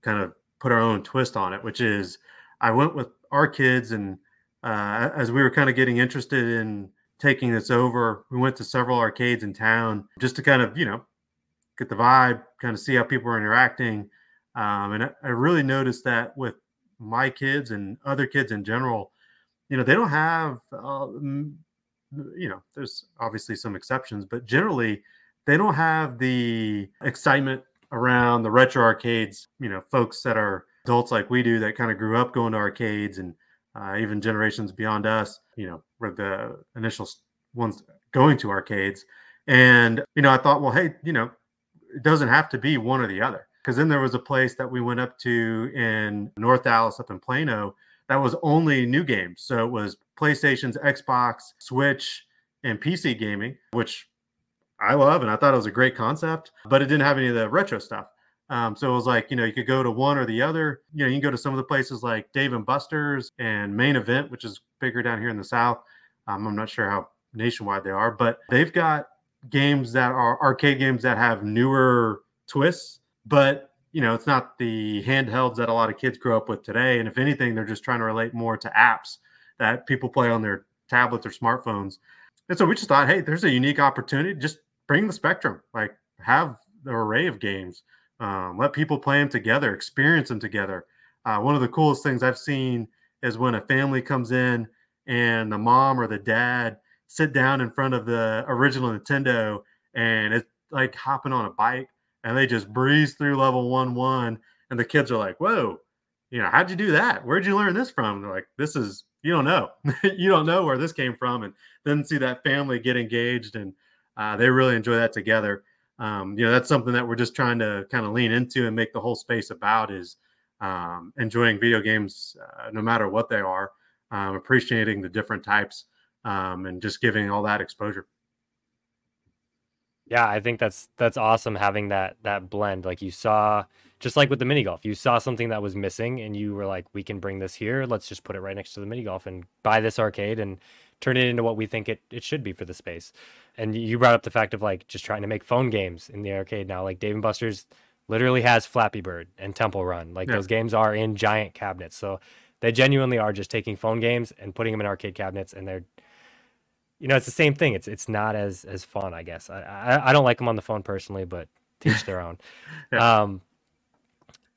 kind 0.00 0.22
of 0.22 0.32
put 0.60 0.70
our 0.70 0.78
own 0.78 1.02
twist 1.02 1.36
on 1.36 1.52
it, 1.52 1.64
which 1.64 1.80
is 1.80 2.18
I 2.60 2.70
went 2.70 2.94
with 2.94 3.08
our 3.32 3.48
kids 3.48 3.90
and 3.90 4.16
uh, 4.62 5.10
as 5.16 5.32
we 5.32 5.42
were 5.42 5.50
kind 5.50 5.68
of 5.68 5.74
getting 5.74 5.96
interested 5.96 6.44
in 6.60 6.90
taking 7.18 7.50
this 7.50 7.72
over, 7.72 8.24
we 8.30 8.38
went 8.38 8.54
to 8.54 8.62
several 8.62 9.00
arcades 9.00 9.42
in 9.42 9.52
town 9.52 10.04
just 10.20 10.36
to 10.36 10.42
kind 10.42 10.62
of, 10.62 10.78
you 10.78 10.84
know, 10.84 11.04
get 11.80 11.88
the 11.88 11.96
vibe, 11.96 12.42
kind 12.60 12.74
of 12.74 12.78
see 12.78 12.94
how 12.94 13.02
people 13.02 13.30
are 13.30 13.38
interacting. 13.38 14.08
Um, 14.54 14.92
and 14.92 15.04
I, 15.04 15.10
I 15.24 15.28
really 15.28 15.62
noticed 15.62 16.04
that 16.04 16.36
with 16.36 16.54
my 16.98 17.30
kids 17.30 17.70
and 17.70 17.96
other 18.04 18.26
kids 18.26 18.52
in 18.52 18.62
general, 18.62 19.12
you 19.70 19.78
know, 19.78 19.82
they 19.82 19.94
don't 19.94 20.10
have, 20.10 20.58
uh, 20.72 21.06
you 22.36 22.48
know, 22.50 22.62
there's 22.74 23.06
obviously 23.18 23.56
some 23.56 23.74
exceptions, 23.74 24.26
but 24.26 24.44
generally 24.44 25.02
they 25.46 25.56
don't 25.56 25.74
have 25.74 26.18
the 26.18 26.86
excitement 27.02 27.62
around 27.92 28.42
the 28.42 28.50
retro 28.50 28.82
arcades. 28.82 29.48
You 29.58 29.70
know, 29.70 29.82
folks 29.90 30.22
that 30.22 30.36
are 30.36 30.66
adults 30.84 31.10
like 31.10 31.30
we 31.30 31.42
do 31.42 31.58
that 31.60 31.76
kind 31.76 31.90
of 31.90 31.96
grew 31.96 32.18
up 32.18 32.34
going 32.34 32.52
to 32.52 32.58
arcades 32.58 33.16
and 33.16 33.34
uh, 33.74 33.96
even 33.96 34.20
generations 34.20 34.70
beyond 34.70 35.06
us, 35.06 35.40
you 35.56 35.66
know, 35.66 35.82
were 35.98 36.10
the 36.10 36.58
initial 36.76 37.08
ones 37.54 37.82
going 38.12 38.36
to 38.38 38.50
arcades. 38.50 39.06
And, 39.46 40.04
you 40.14 40.22
know, 40.22 40.30
I 40.30 40.36
thought, 40.36 40.60
well, 40.60 40.72
hey, 40.72 40.94
you 41.02 41.12
know, 41.12 41.30
it 41.94 42.02
doesn't 42.02 42.28
have 42.28 42.48
to 42.50 42.58
be 42.58 42.78
one 42.78 43.00
or 43.00 43.06
the 43.06 43.20
other. 43.20 43.46
Because 43.62 43.76
then 43.76 43.88
there 43.88 44.00
was 44.00 44.14
a 44.14 44.18
place 44.18 44.54
that 44.54 44.70
we 44.70 44.80
went 44.80 45.00
up 45.00 45.18
to 45.18 45.70
in 45.74 46.30
North 46.36 46.64
Dallas, 46.64 46.98
up 46.98 47.10
in 47.10 47.18
Plano, 47.18 47.74
that 48.08 48.16
was 48.16 48.34
only 48.42 48.86
new 48.86 49.04
games. 49.04 49.42
So 49.42 49.64
it 49.64 49.70
was 49.70 49.98
PlayStation's, 50.18 50.76
Xbox, 50.78 51.52
Switch, 51.58 52.26
and 52.64 52.80
PC 52.80 53.18
gaming, 53.18 53.56
which 53.72 54.08
I 54.80 54.94
love. 54.94 55.22
And 55.22 55.30
I 55.30 55.36
thought 55.36 55.54
it 55.54 55.58
was 55.58 55.66
a 55.66 55.70
great 55.70 55.94
concept, 55.94 56.52
but 56.66 56.82
it 56.82 56.86
didn't 56.86 57.06
have 57.06 57.18
any 57.18 57.28
of 57.28 57.34
the 57.34 57.48
retro 57.48 57.78
stuff. 57.78 58.06
Um, 58.48 58.74
so 58.74 58.90
it 58.90 58.94
was 58.94 59.06
like, 59.06 59.30
you 59.30 59.36
know, 59.36 59.44
you 59.44 59.52
could 59.52 59.66
go 59.66 59.82
to 59.82 59.90
one 59.90 60.18
or 60.18 60.26
the 60.26 60.42
other. 60.42 60.80
You 60.92 61.04
know, 61.04 61.06
you 61.06 61.14
can 61.14 61.22
go 61.22 61.30
to 61.30 61.38
some 61.38 61.52
of 61.52 61.58
the 61.58 61.64
places 61.64 62.02
like 62.02 62.32
Dave 62.32 62.52
and 62.52 62.66
Buster's 62.66 63.30
and 63.38 63.76
Main 63.76 63.94
Event, 63.94 64.30
which 64.30 64.44
is 64.44 64.60
bigger 64.80 65.02
down 65.02 65.20
here 65.20 65.28
in 65.28 65.36
the 65.36 65.44
South. 65.44 65.78
Um, 66.26 66.46
I'm 66.46 66.56
not 66.56 66.68
sure 66.68 66.90
how 66.90 67.08
nationwide 67.32 67.84
they 67.84 67.90
are, 67.90 68.10
but 68.10 68.40
they've 68.50 68.72
got 68.72 69.06
games 69.48 69.92
that 69.92 70.12
are 70.12 70.40
arcade 70.42 70.78
games 70.78 71.02
that 71.02 71.16
have 71.16 71.42
newer 71.44 72.22
twists, 72.46 73.00
but 73.26 73.70
you 73.92 74.00
know, 74.00 74.14
it's 74.14 74.26
not 74.26 74.56
the 74.58 75.02
handhelds 75.04 75.56
that 75.56 75.68
a 75.68 75.72
lot 75.72 75.90
of 75.90 75.98
kids 75.98 76.16
grow 76.16 76.36
up 76.36 76.48
with 76.48 76.62
today. 76.62 77.00
And 77.00 77.08
if 77.08 77.18
anything, 77.18 77.54
they're 77.54 77.64
just 77.64 77.82
trying 77.82 77.98
to 77.98 78.04
relate 78.04 78.34
more 78.34 78.56
to 78.56 78.70
apps 78.70 79.18
that 79.58 79.86
people 79.86 80.08
play 80.08 80.30
on 80.30 80.42
their 80.42 80.66
tablets 80.88 81.26
or 81.26 81.30
smartphones. 81.30 81.98
And 82.48 82.56
so 82.56 82.66
we 82.66 82.74
just 82.74 82.88
thought, 82.88 83.08
hey, 83.08 83.20
there's 83.20 83.44
a 83.44 83.50
unique 83.50 83.80
opportunity. 83.80 84.34
Just 84.34 84.58
bring 84.86 85.06
the 85.06 85.12
spectrum, 85.12 85.60
like 85.74 85.96
have 86.20 86.58
the 86.84 86.92
array 86.92 87.26
of 87.26 87.40
games, 87.40 87.82
um, 88.20 88.58
let 88.58 88.72
people 88.72 88.98
play 88.98 89.18
them 89.18 89.28
together, 89.28 89.74
experience 89.74 90.28
them 90.28 90.40
together. 90.40 90.86
Uh, 91.24 91.38
one 91.38 91.54
of 91.54 91.60
the 91.60 91.68
coolest 91.68 92.02
things 92.02 92.22
I've 92.22 92.38
seen 92.38 92.88
is 93.22 93.38
when 93.38 93.54
a 93.54 93.60
family 93.60 94.02
comes 94.02 94.30
in 94.30 94.66
and 95.06 95.52
the 95.52 95.58
mom 95.58 96.00
or 96.00 96.06
the 96.06 96.18
dad 96.18 96.78
sit 97.10 97.32
down 97.32 97.60
in 97.60 97.68
front 97.68 97.92
of 97.92 98.06
the 98.06 98.44
original 98.46 98.96
Nintendo 98.96 99.60
and 99.94 100.32
it's 100.32 100.46
like 100.70 100.94
hopping 100.94 101.32
on 101.32 101.44
a 101.44 101.50
bike 101.50 101.88
and 102.22 102.38
they 102.38 102.46
just 102.46 102.72
breeze 102.72 103.14
through 103.14 103.36
level 103.36 103.68
one 103.68 103.96
one 103.96 104.38
and 104.70 104.78
the 104.78 104.84
kids 104.84 105.10
are 105.10 105.16
like, 105.16 105.40
whoa, 105.40 105.80
you 106.30 106.40
know, 106.40 106.48
how'd 106.48 106.70
you 106.70 106.76
do 106.76 106.92
that? 106.92 107.26
Where'd 107.26 107.44
you 107.44 107.56
learn 107.56 107.74
this 107.74 107.90
from? 107.90 108.14
And 108.14 108.24
they're 108.24 108.30
like, 108.30 108.46
this 108.56 108.76
is 108.76 109.02
you 109.22 109.32
don't 109.32 109.44
know. 109.44 109.70
you 110.04 110.28
don't 110.28 110.46
know 110.46 110.64
where 110.64 110.78
this 110.78 110.92
came 110.92 111.16
from. 111.16 111.42
And 111.42 111.52
then 111.84 112.04
see 112.04 112.16
that 112.18 112.44
family 112.44 112.78
get 112.78 112.96
engaged 112.96 113.56
and 113.56 113.72
uh, 114.16 114.36
they 114.36 114.48
really 114.48 114.76
enjoy 114.76 114.94
that 114.94 115.12
together. 115.12 115.64
Um, 115.98 116.38
you 116.38 116.44
know, 116.44 116.52
that's 116.52 116.68
something 116.68 116.92
that 116.92 117.06
we're 117.06 117.16
just 117.16 117.34
trying 117.34 117.58
to 117.58 117.86
kind 117.90 118.06
of 118.06 118.12
lean 118.12 118.30
into 118.30 118.68
and 118.68 118.76
make 118.76 118.92
the 118.92 119.00
whole 119.00 119.16
space 119.16 119.50
about 119.50 119.90
is 119.90 120.16
um, 120.60 121.12
enjoying 121.18 121.58
video 121.58 121.80
games 121.80 122.36
uh, 122.40 122.70
no 122.70 122.82
matter 122.82 123.08
what 123.08 123.28
they 123.28 123.40
are, 123.40 123.72
um, 124.12 124.36
appreciating 124.36 125.00
the 125.00 125.08
different 125.08 125.42
types 125.42 125.86
um, 126.24 126.66
and 126.66 126.82
just 126.82 127.00
giving 127.00 127.30
all 127.30 127.42
that 127.44 127.60
exposure. 127.60 128.06
Yeah, 130.10 130.28
I 130.28 130.40
think 130.40 130.58
that's 130.58 130.88
that's 130.96 131.16
awesome 131.16 131.54
having 131.54 131.88
that 131.88 132.16
that 132.24 132.50
blend. 132.50 132.84
Like 132.84 133.00
you 133.00 133.12
saw, 133.12 133.64
just 134.00 134.16
like 134.16 134.28
with 134.28 134.40
the 134.40 134.44
mini 134.44 134.64
golf, 134.64 134.84
you 134.84 134.94
saw 134.94 135.18
something 135.18 135.50
that 135.50 135.62
was 135.62 135.76
missing, 135.76 136.20
and 136.20 136.36
you 136.36 136.52
were 136.52 136.66
like, 136.66 136.86
"We 136.92 137.04
can 137.04 137.20
bring 137.20 137.38
this 137.38 137.54
here. 137.54 137.86
Let's 137.86 138.08
just 138.08 138.24
put 138.24 138.34
it 138.34 138.40
right 138.40 138.56
next 138.56 138.74
to 138.74 138.80
the 138.80 138.86
mini 138.86 139.04
golf 139.04 139.26
and 139.26 139.44
buy 139.62 139.80
this 139.80 140.00
arcade 140.00 140.40
and 140.40 140.58
turn 141.00 141.16
it 141.16 141.26
into 141.26 141.44
what 141.44 141.56
we 141.56 141.66
think 141.66 141.88
it, 141.88 142.02
it 142.10 142.24
should 142.24 142.42
be 142.42 142.52
for 142.52 142.64
the 142.64 142.74
space." 142.74 143.12
And 143.56 143.76
you 143.76 143.98
brought 143.98 144.14
up 144.14 144.24
the 144.24 144.30
fact 144.30 144.52
of 144.52 144.62
like 144.62 144.88
just 144.88 145.04
trying 145.04 145.22
to 145.22 145.28
make 145.28 145.44
phone 145.44 145.70
games 145.70 146.10
in 146.10 146.22
the 146.22 146.32
arcade 146.32 146.66
now. 146.66 146.82
Like 146.82 146.98
Dave 146.98 147.14
and 147.14 147.22
Buster's 147.22 147.66
literally 148.08 148.42
has 148.42 148.66
Flappy 148.66 149.00
Bird 149.00 149.28
and 149.38 149.54
Temple 149.54 149.84
Run. 149.84 150.12
Like 150.12 150.28
yeah. 150.28 150.34
those 150.34 150.48
games 150.48 150.74
are 150.74 150.92
in 150.92 151.14
giant 151.14 151.54
cabinets, 151.54 151.96
so 151.96 152.18
they 152.60 152.72
genuinely 152.72 153.18
are 153.18 153.32
just 153.32 153.50
taking 153.50 153.76
phone 153.76 154.00
games 154.00 154.32
and 154.40 154.56
putting 154.56 154.72
them 154.72 154.80
in 154.80 154.88
arcade 154.88 155.14
cabinets, 155.14 155.52
and 155.52 155.68
they're 155.68 155.84
you 157.00 157.08
know, 157.08 157.16
it's 157.16 157.26
the 157.26 157.32
same 157.32 157.54
thing. 157.54 157.72
It's 157.72 157.88
it's 157.88 158.08
not 158.08 158.36
as 158.36 158.64
as 158.64 158.84
fun, 158.84 159.14
I 159.14 159.22
guess. 159.22 159.50
I 159.50 159.62
I, 159.62 160.10
I 160.10 160.12
don't 160.12 160.24
like 160.24 160.38
them 160.38 160.48
on 160.48 160.56
the 160.56 160.62
phone 160.62 160.82
personally, 160.82 161.24
but 161.24 161.48
teach 161.80 162.04
their 162.04 162.20
own. 162.20 162.38
yeah. 162.92 163.22
Um, 163.22 163.40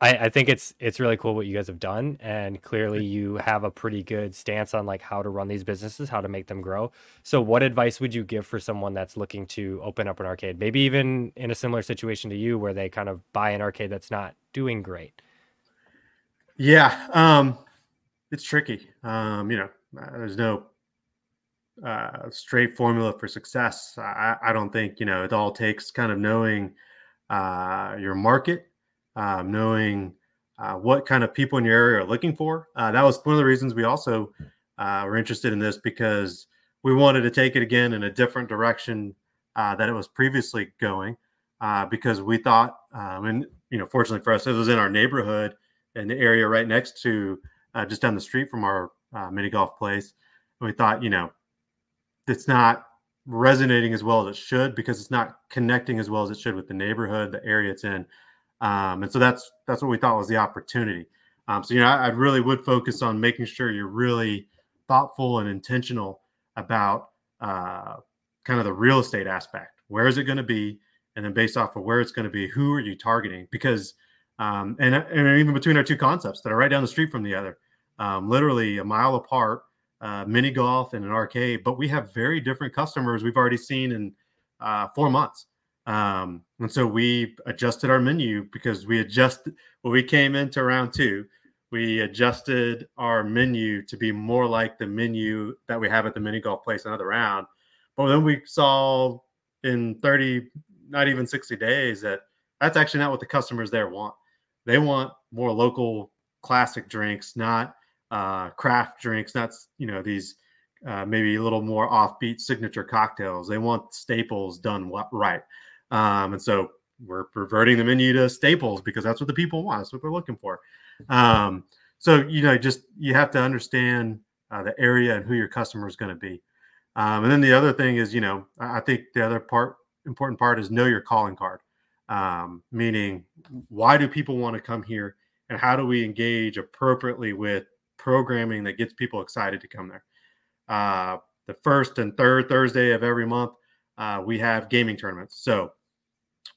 I 0.01 0.25
I 0.25 0.29
think 0.29 0.49
it's 0.49 0.73
it's 0.77 0.99
really 0.99 1.15
cool 1.15 1.35
what 1.35 1.47
you 1.47 1.55
guys 1.55 1.67
have 1.67 1.79
done, 1.79 2.17
and 2.19 2.61
clearly 2.61 3.03
you 3.05 3.37
have 3.37 3.63
a 3.63 3.71
pretty 3.71 4.03
good 4.03 4.35
stance 4.35 4.73
on 4.73 4.85
like 4.85 5.01
how 5.01 5.23
to 5.23 5.29
run 5.29 5.47
these 5.47 5.63
businesses, 5.63 6.09
how 6.09 6.19
to 6.19 6.27
make 6.27 6.47
them 6.47 6.61
grow. 6.61 6.91
So, 7.23 7.41
what 7.41 7.63
advice 7.63 8.01
would 8.01 8.13
you 8.13 8.25
give 8.25 8.45
for 8.45 8.59
someone 8.59 8.93
that's 8.93 9.15
looking 9.15 9.45
to 9.47 9.79
open 9.81 10.09
up 10.09 10.19
an 10.19 10.25
arcade, 10.25 10.59
maybe 10.59 10.81
even 10.81 11.31
in 11.37 11.49
a 11.49 11.55
similar 11.55 11.81
situation 11.81 12.29
to 12.29 12.35
you, 12.35 12.59
where 12.59 12.73
they 12.73 12.89
kind 12.89 13.07
of 13.07 13.21
buy 13.31 13.51
an 13.51 13.61
arcade 13.61 13.89
that's 13.89 14.11
not 14.11 14.35
doing 14.51 14.83
great? 14.83 15.21
Yeah, 16.57 17.07
um, 17.13 17.57
it's 18.31 18.43
tricky. 18.43 18.89
Um, 19.03 19.49
you 19.49 19.57
know, 19.57 19.69
there's 19.93 20.35
no 20.35 20.65
uh, 21.85 22.29
straight 22.29 22.77
formula 22.77 23.17
for 23.17 23.27
success. 23.27 23.95
I, 23.97 24.35
I, 24.43 24.53
don't 24.53 24.71
think 24.71 24.99
you 24.99 25.05
know 25.05 25.23
it 25.23 25.33
all 25.33 25.51
takes 25.51 25.91
kind 25.91 26.11
of 26.11 26.19
knowing 26.19 26.73
uh, 27.29 27.95
your 27.99 28.15
market, 28.15 28.67
um, 29.15 29.51
knowing 29.51 30.13
uh, 30.59 30.75
what 30.75 31.05
kind 31.05 31.23
of 31.23 31.33
people 31.33 31.57
in 31.57 31.65
your 31.65 31.75
area 31.75 32.01
are 32.01 32.07
looking 32.07 32.35
for. 32.35 32.67
Uh, 32.75 32.91
that 32.91 33.01
was 33.01 33.19
one 33.23 33.33
of 33.33 33.39
the 33.39 33.45
reasons 33.45 33.73
we 33.73 33.85
also 33.85 34.31
uh, 34.77 35.03
were 35.05 35.17
interested 35.17 35.51
in 35.51 35.59
this 35.59 35.77
because 35.77 36.47
we 36.83 36.93
wanted 36.93 37.21
to 37.21 37.31
take 37.31 37.55
it 37.55 37.63
again 37.63 37.93
in 37.93 38.03
a 38.03 38.11
different 38.11 38.47
direction 38.47 39.15
uh, 39.55 39.75
that 39.75 39.89
it 39.89 39.93
was 39.93 40.07
previously 40.07 40.71
going. 40.79 41.17
because 41.89 42.21
we 42.21 42.37
thought, 42.37 42.77
um, 42.93 43.25
and 43.25 43.45
you 43.71 43.79
know, 43.79 43.87
fortunately 43.87 44.23
for 44.23 44.33
us, 44.33 44.45
it 44.45 44.51
was 44.51 44.67
in 44.67 44.77
our 44.77 44.89
neighborhood 44.89 45.55
in 45.95 46.07
the 46.07 46.15
area 46.15 46.47
right 46.47 46.67
next 46.67 47.01
to 47.01 47.39
just 47.87 48.01
down 48.01 48.13
the 48.13 48.21
street 48.21 48.49
from 48.49 48.63
our 48.63 48.91
mini 49.31 49.49
golf 49.49 49.77
place. 49.77 50.13
And 50.61 50.67
we 50.67 50.73
thought, 50.73 51.01
you 51.01 51.09
know, 51.09 51.31
it's 52.27 52.47
not 52.47 52.85
resonating 53.25 53.93
as 53.93 54.03
well 54.03 54.27
as 54.27 54.35
it 54.35 54.39
should 54.39 54.75
because 54.75 54.99
it's 54.99 55.11
not 55.11 55.37
connecting 55.49 55.99
as 55.99 56.09
well 56.09 56.23
as 56.23 56.29
it 56.29 56.39
should 56.39 56.55
with 56.55 56.67
the 56.67 56.73
neighborhood, 56.73 57.31
the 57.31 57.43
area 57.45 57.71
it's 57.71 57.83
in. 57.83 58.05
Um, 58.61 59.03
and 59.03 59.11
so 59.11 59.19
that's 59.19 59.51
that's 59.67 59.81
what 59.81 59.89
we 59.89 59.97
thought 59.97 60.17
was 60.17 60.27
the 60.27 60.37
opportunity. 60.37 61.05
Um, 61.47 61.63
so 61.63 61.73
you 61.73 61.81
know, 61.81 61.87
I, 61.87 62.05
I, 62.05 62.07
really 62.07 62.39
would 62.39 62.63
focus 62.63 63.01
on 63.01 63.19
making 63.19 63.45
sure 63.45 63.71
you're 63.71 63.87
really 63.87 64.47
thoughtful 64.87 65.39
and 65.39 65.49
intentional 65.49 66.21
about 66.55 67.09
uh, 67.41 67.95
kind 68.45 68.59
of 68.59 68.65
the 68.65 68.71
real 68.71 68.99
estate 68.99 69.27
aspect. 69.27 69.81
Where 69.89 70.07
is 70.07 70.17
it 70.17 70.23
going 70.23 70.37
to 70.37 70.43
be? 70.43 70.79
And 71.15 71.25
then 71.25 71.33
based 71.33 71.57
off 71.57 71.75
of 71.75 71.83
where 71.83 71.99
it's 71.99 72.13
going 72.13 72.23
to 72.23 72.31
be, 72.31 72.47
who 72.47 72.73
are 72.73 72.79
you 72.79 72.97
targeting? 72.97 73.47
Because 73.51 73.93
um, 74.39 74.75
and, 74.79 74.95
and 74.95 75.39
even 75.39 75.53
between 75.53 75.77
our 75.77 75.83
two 75.83 75.97
concepts 75.97 76.41
that 76.41 76.51
are 76.51 76.57
right 76.57 76.69
down 76.69 76.81
the 76.81 76.87
street 76.87 77.11
from 77.11 77.23
the 77.23 77.35
other, 77.35 77.57
um, 77.99 78.29
literally 78.29 78.79
a 78.79 78.83
mile 78.83 79.15
apart, 79.15 79.63
uh, 80.03 80.25
mini 80.27 80.51
golf 80.51 80.93
and 80.93 81.05
an 81.05 81.11
arcade, 81.11 81.63
but 81.63 81.77
we 81.77 81.87
have 81.87 82.13
very 82.13 82.41
different 82.41 82.73
customers 82.73 83.23
we've 83.23 83.37
already 83.37 83.57
seen 83.57 83.93
in 83.93 84.13
uh, 84.59 84.87
four 84.93 85.09
months. 85.09 85.45
Um, 85.85 86.43
and 86.59 86.69
so 86.69 86.85
we 86.85 87.35
adjusted 87.45 87.89
our 87.89 87.99
menu 87.99 88.47
because 88.51 88.85
we 88.85 88.99
adjusted 88.99 89.55
when 89.81 89.93
we 89.93 90.03
came 90.03 90.35
into 90.35 90.61
round 90.61 90.93
two, 90.93 91.25
we 91.71 92.01
adjusted 92.01 92.87
our 92.97 93.23
menu 93.23 93.81
to 93.83 93.95
be 93.95 94.11
more 94.11 94.45
like 94.45 94.77
the 94.77 94.85
menu 94.85 95.55
that 95.69 95.79
we 95.79 95.87
have 95.87 96.05
at 96.05 96.13
the 96.13 96.19
mini 96.19 96.41
golf 96.41 96.63
place 96.63 96.85
another 96.85 97.07
round. 97.07 97.47
But 97.95 98.07
then 98.07 98.25
we 98.25 98.41
saw 98.45 99.19
in 99.63 99.95
30, 100.01 100.49
not 100.89 101.07
even 101.07 101.25
60 101.25 101.55
days 101.55 102.01
that 102.01 102.21
that's 102.59 102.75
actually 102.75 102.99
not 102.99 103.11
what 103.11 103.21
the 103.21 103.25
customers 103.25 103.71
there 103.71 103.89
want. 103.89 104.13
They 104.65 104.79
want 104.79 105.13
more 105.31 105.51
local 105.51 106.11
classic 106.41 106.89
drinks, 106.89 107.37
not 107.37 107.75
uh, 108.13 108.51
craft 108.51 109.01
drinks, 109.01 109.33
not 109.33 109.51
you 109.79 109.87
know 109.87 110.03
these 110.03 110.35
uh, 110.85 111.03
maybe 111.03 111.35
a 111.35 111.41
little 111.41 111.63
more 111.63 111.89
offbeat 111.89 112.39
signature 112.39 112.83
cocktails. 112.83 113.47
They 113.47 113.57
want 113.57 113.93
staples 113.95 114.59
done 114.59 114.91
right, 115.11 115.41
um, 115.89 116.33
and 116.33 116.41
so 116.41 116.69
we're 117.03 117.25
reverting 117.33 117.75
the 117.77 117.83
menu 117.83 118.13
to 118.13 118.29
staples 118.29 118.81
because 118.81 119.03
that's 119.03 119.19
what 119.19 119.27
the 119.27 119.33
people 119.33 119.63
want. 119.63 119.79
That's 119.79 119.91
what 119.91 120.03
they're 120.03 120.11
looking 120.11 120.37
for. 120.37 120.59
Um, 121.09 121.63
so 121.97 122.21
you 122.27 122.43
know, 122.43 122.55
just 122.55 122.81
you 122.99 123.15
have 123.15 123.31
to 123.31 123.39
understand 123.39 124.19
uh, 124.51 124.61
the 124.61 124.79
area 124.79 125.15
and 125.15 125.25
who 125.25 125.33
your 125.33 125.47
customer 125.47 125.87
is 125.87 125.95
going 125.95 126.13
to 126.13 126.19
be. 126.19 126.39
Um, 126.95 127.23
and 127.23 127.31
then 127.31 127.41
the 127.41 127.51
other 127.51 127.73
thing 127.73 127.97
is, 127.97 128.13
you 128.13 128.21
know, 128.21 128.45
I 128.59 128.79
think 128.79 129.05
the 129.15 129.25
other 129.25 129.39
part, 129.39 129.77
important 130.05 130.37
part, 130.37 130.59
is 130.59 130.69
know 130.69 130.85
your 130.85 131.01
calling 131.01 131.35
card. 131.35 131.61
Um, 132.09 132.61
meaning, 132.71 133.25
why 133.69 133.97
do 133.97 134.07
people 134.07 134.37
want 134.37 134.55
to 134.55 134.61
come 134.61 134.83
here, 134.83 135.15
and 135.49 135.59
how 135.59 135.75
do 135.75 135.87
we 135.87 136.05
engage 136.05 136.59
appropriately 136.59 137.33
with 137.33 137.63
programming 138.03 138.63
that 138.65 138.77
gets 138.77 138.93
people 138.93 139.21
excited 139.21 139.61
to 139.61 139.67
come 139.67 139.87
there. 139.87 140.03
Uh, 140.67 141.17
the 141.47 141.55
first 141.63 141.97
and 141.99 142.15
third 142.17 142.49
Thursday 142.49 142.91
of 142.91 143.01
every 143.01 143.25
month, 143.25 143.53
uh, 143.97 144.21
we 144.23 144.37
have 144.37 144.69
gaming 144.69 144.97
tournaments. 144.97 145.41
So 145.41 145.71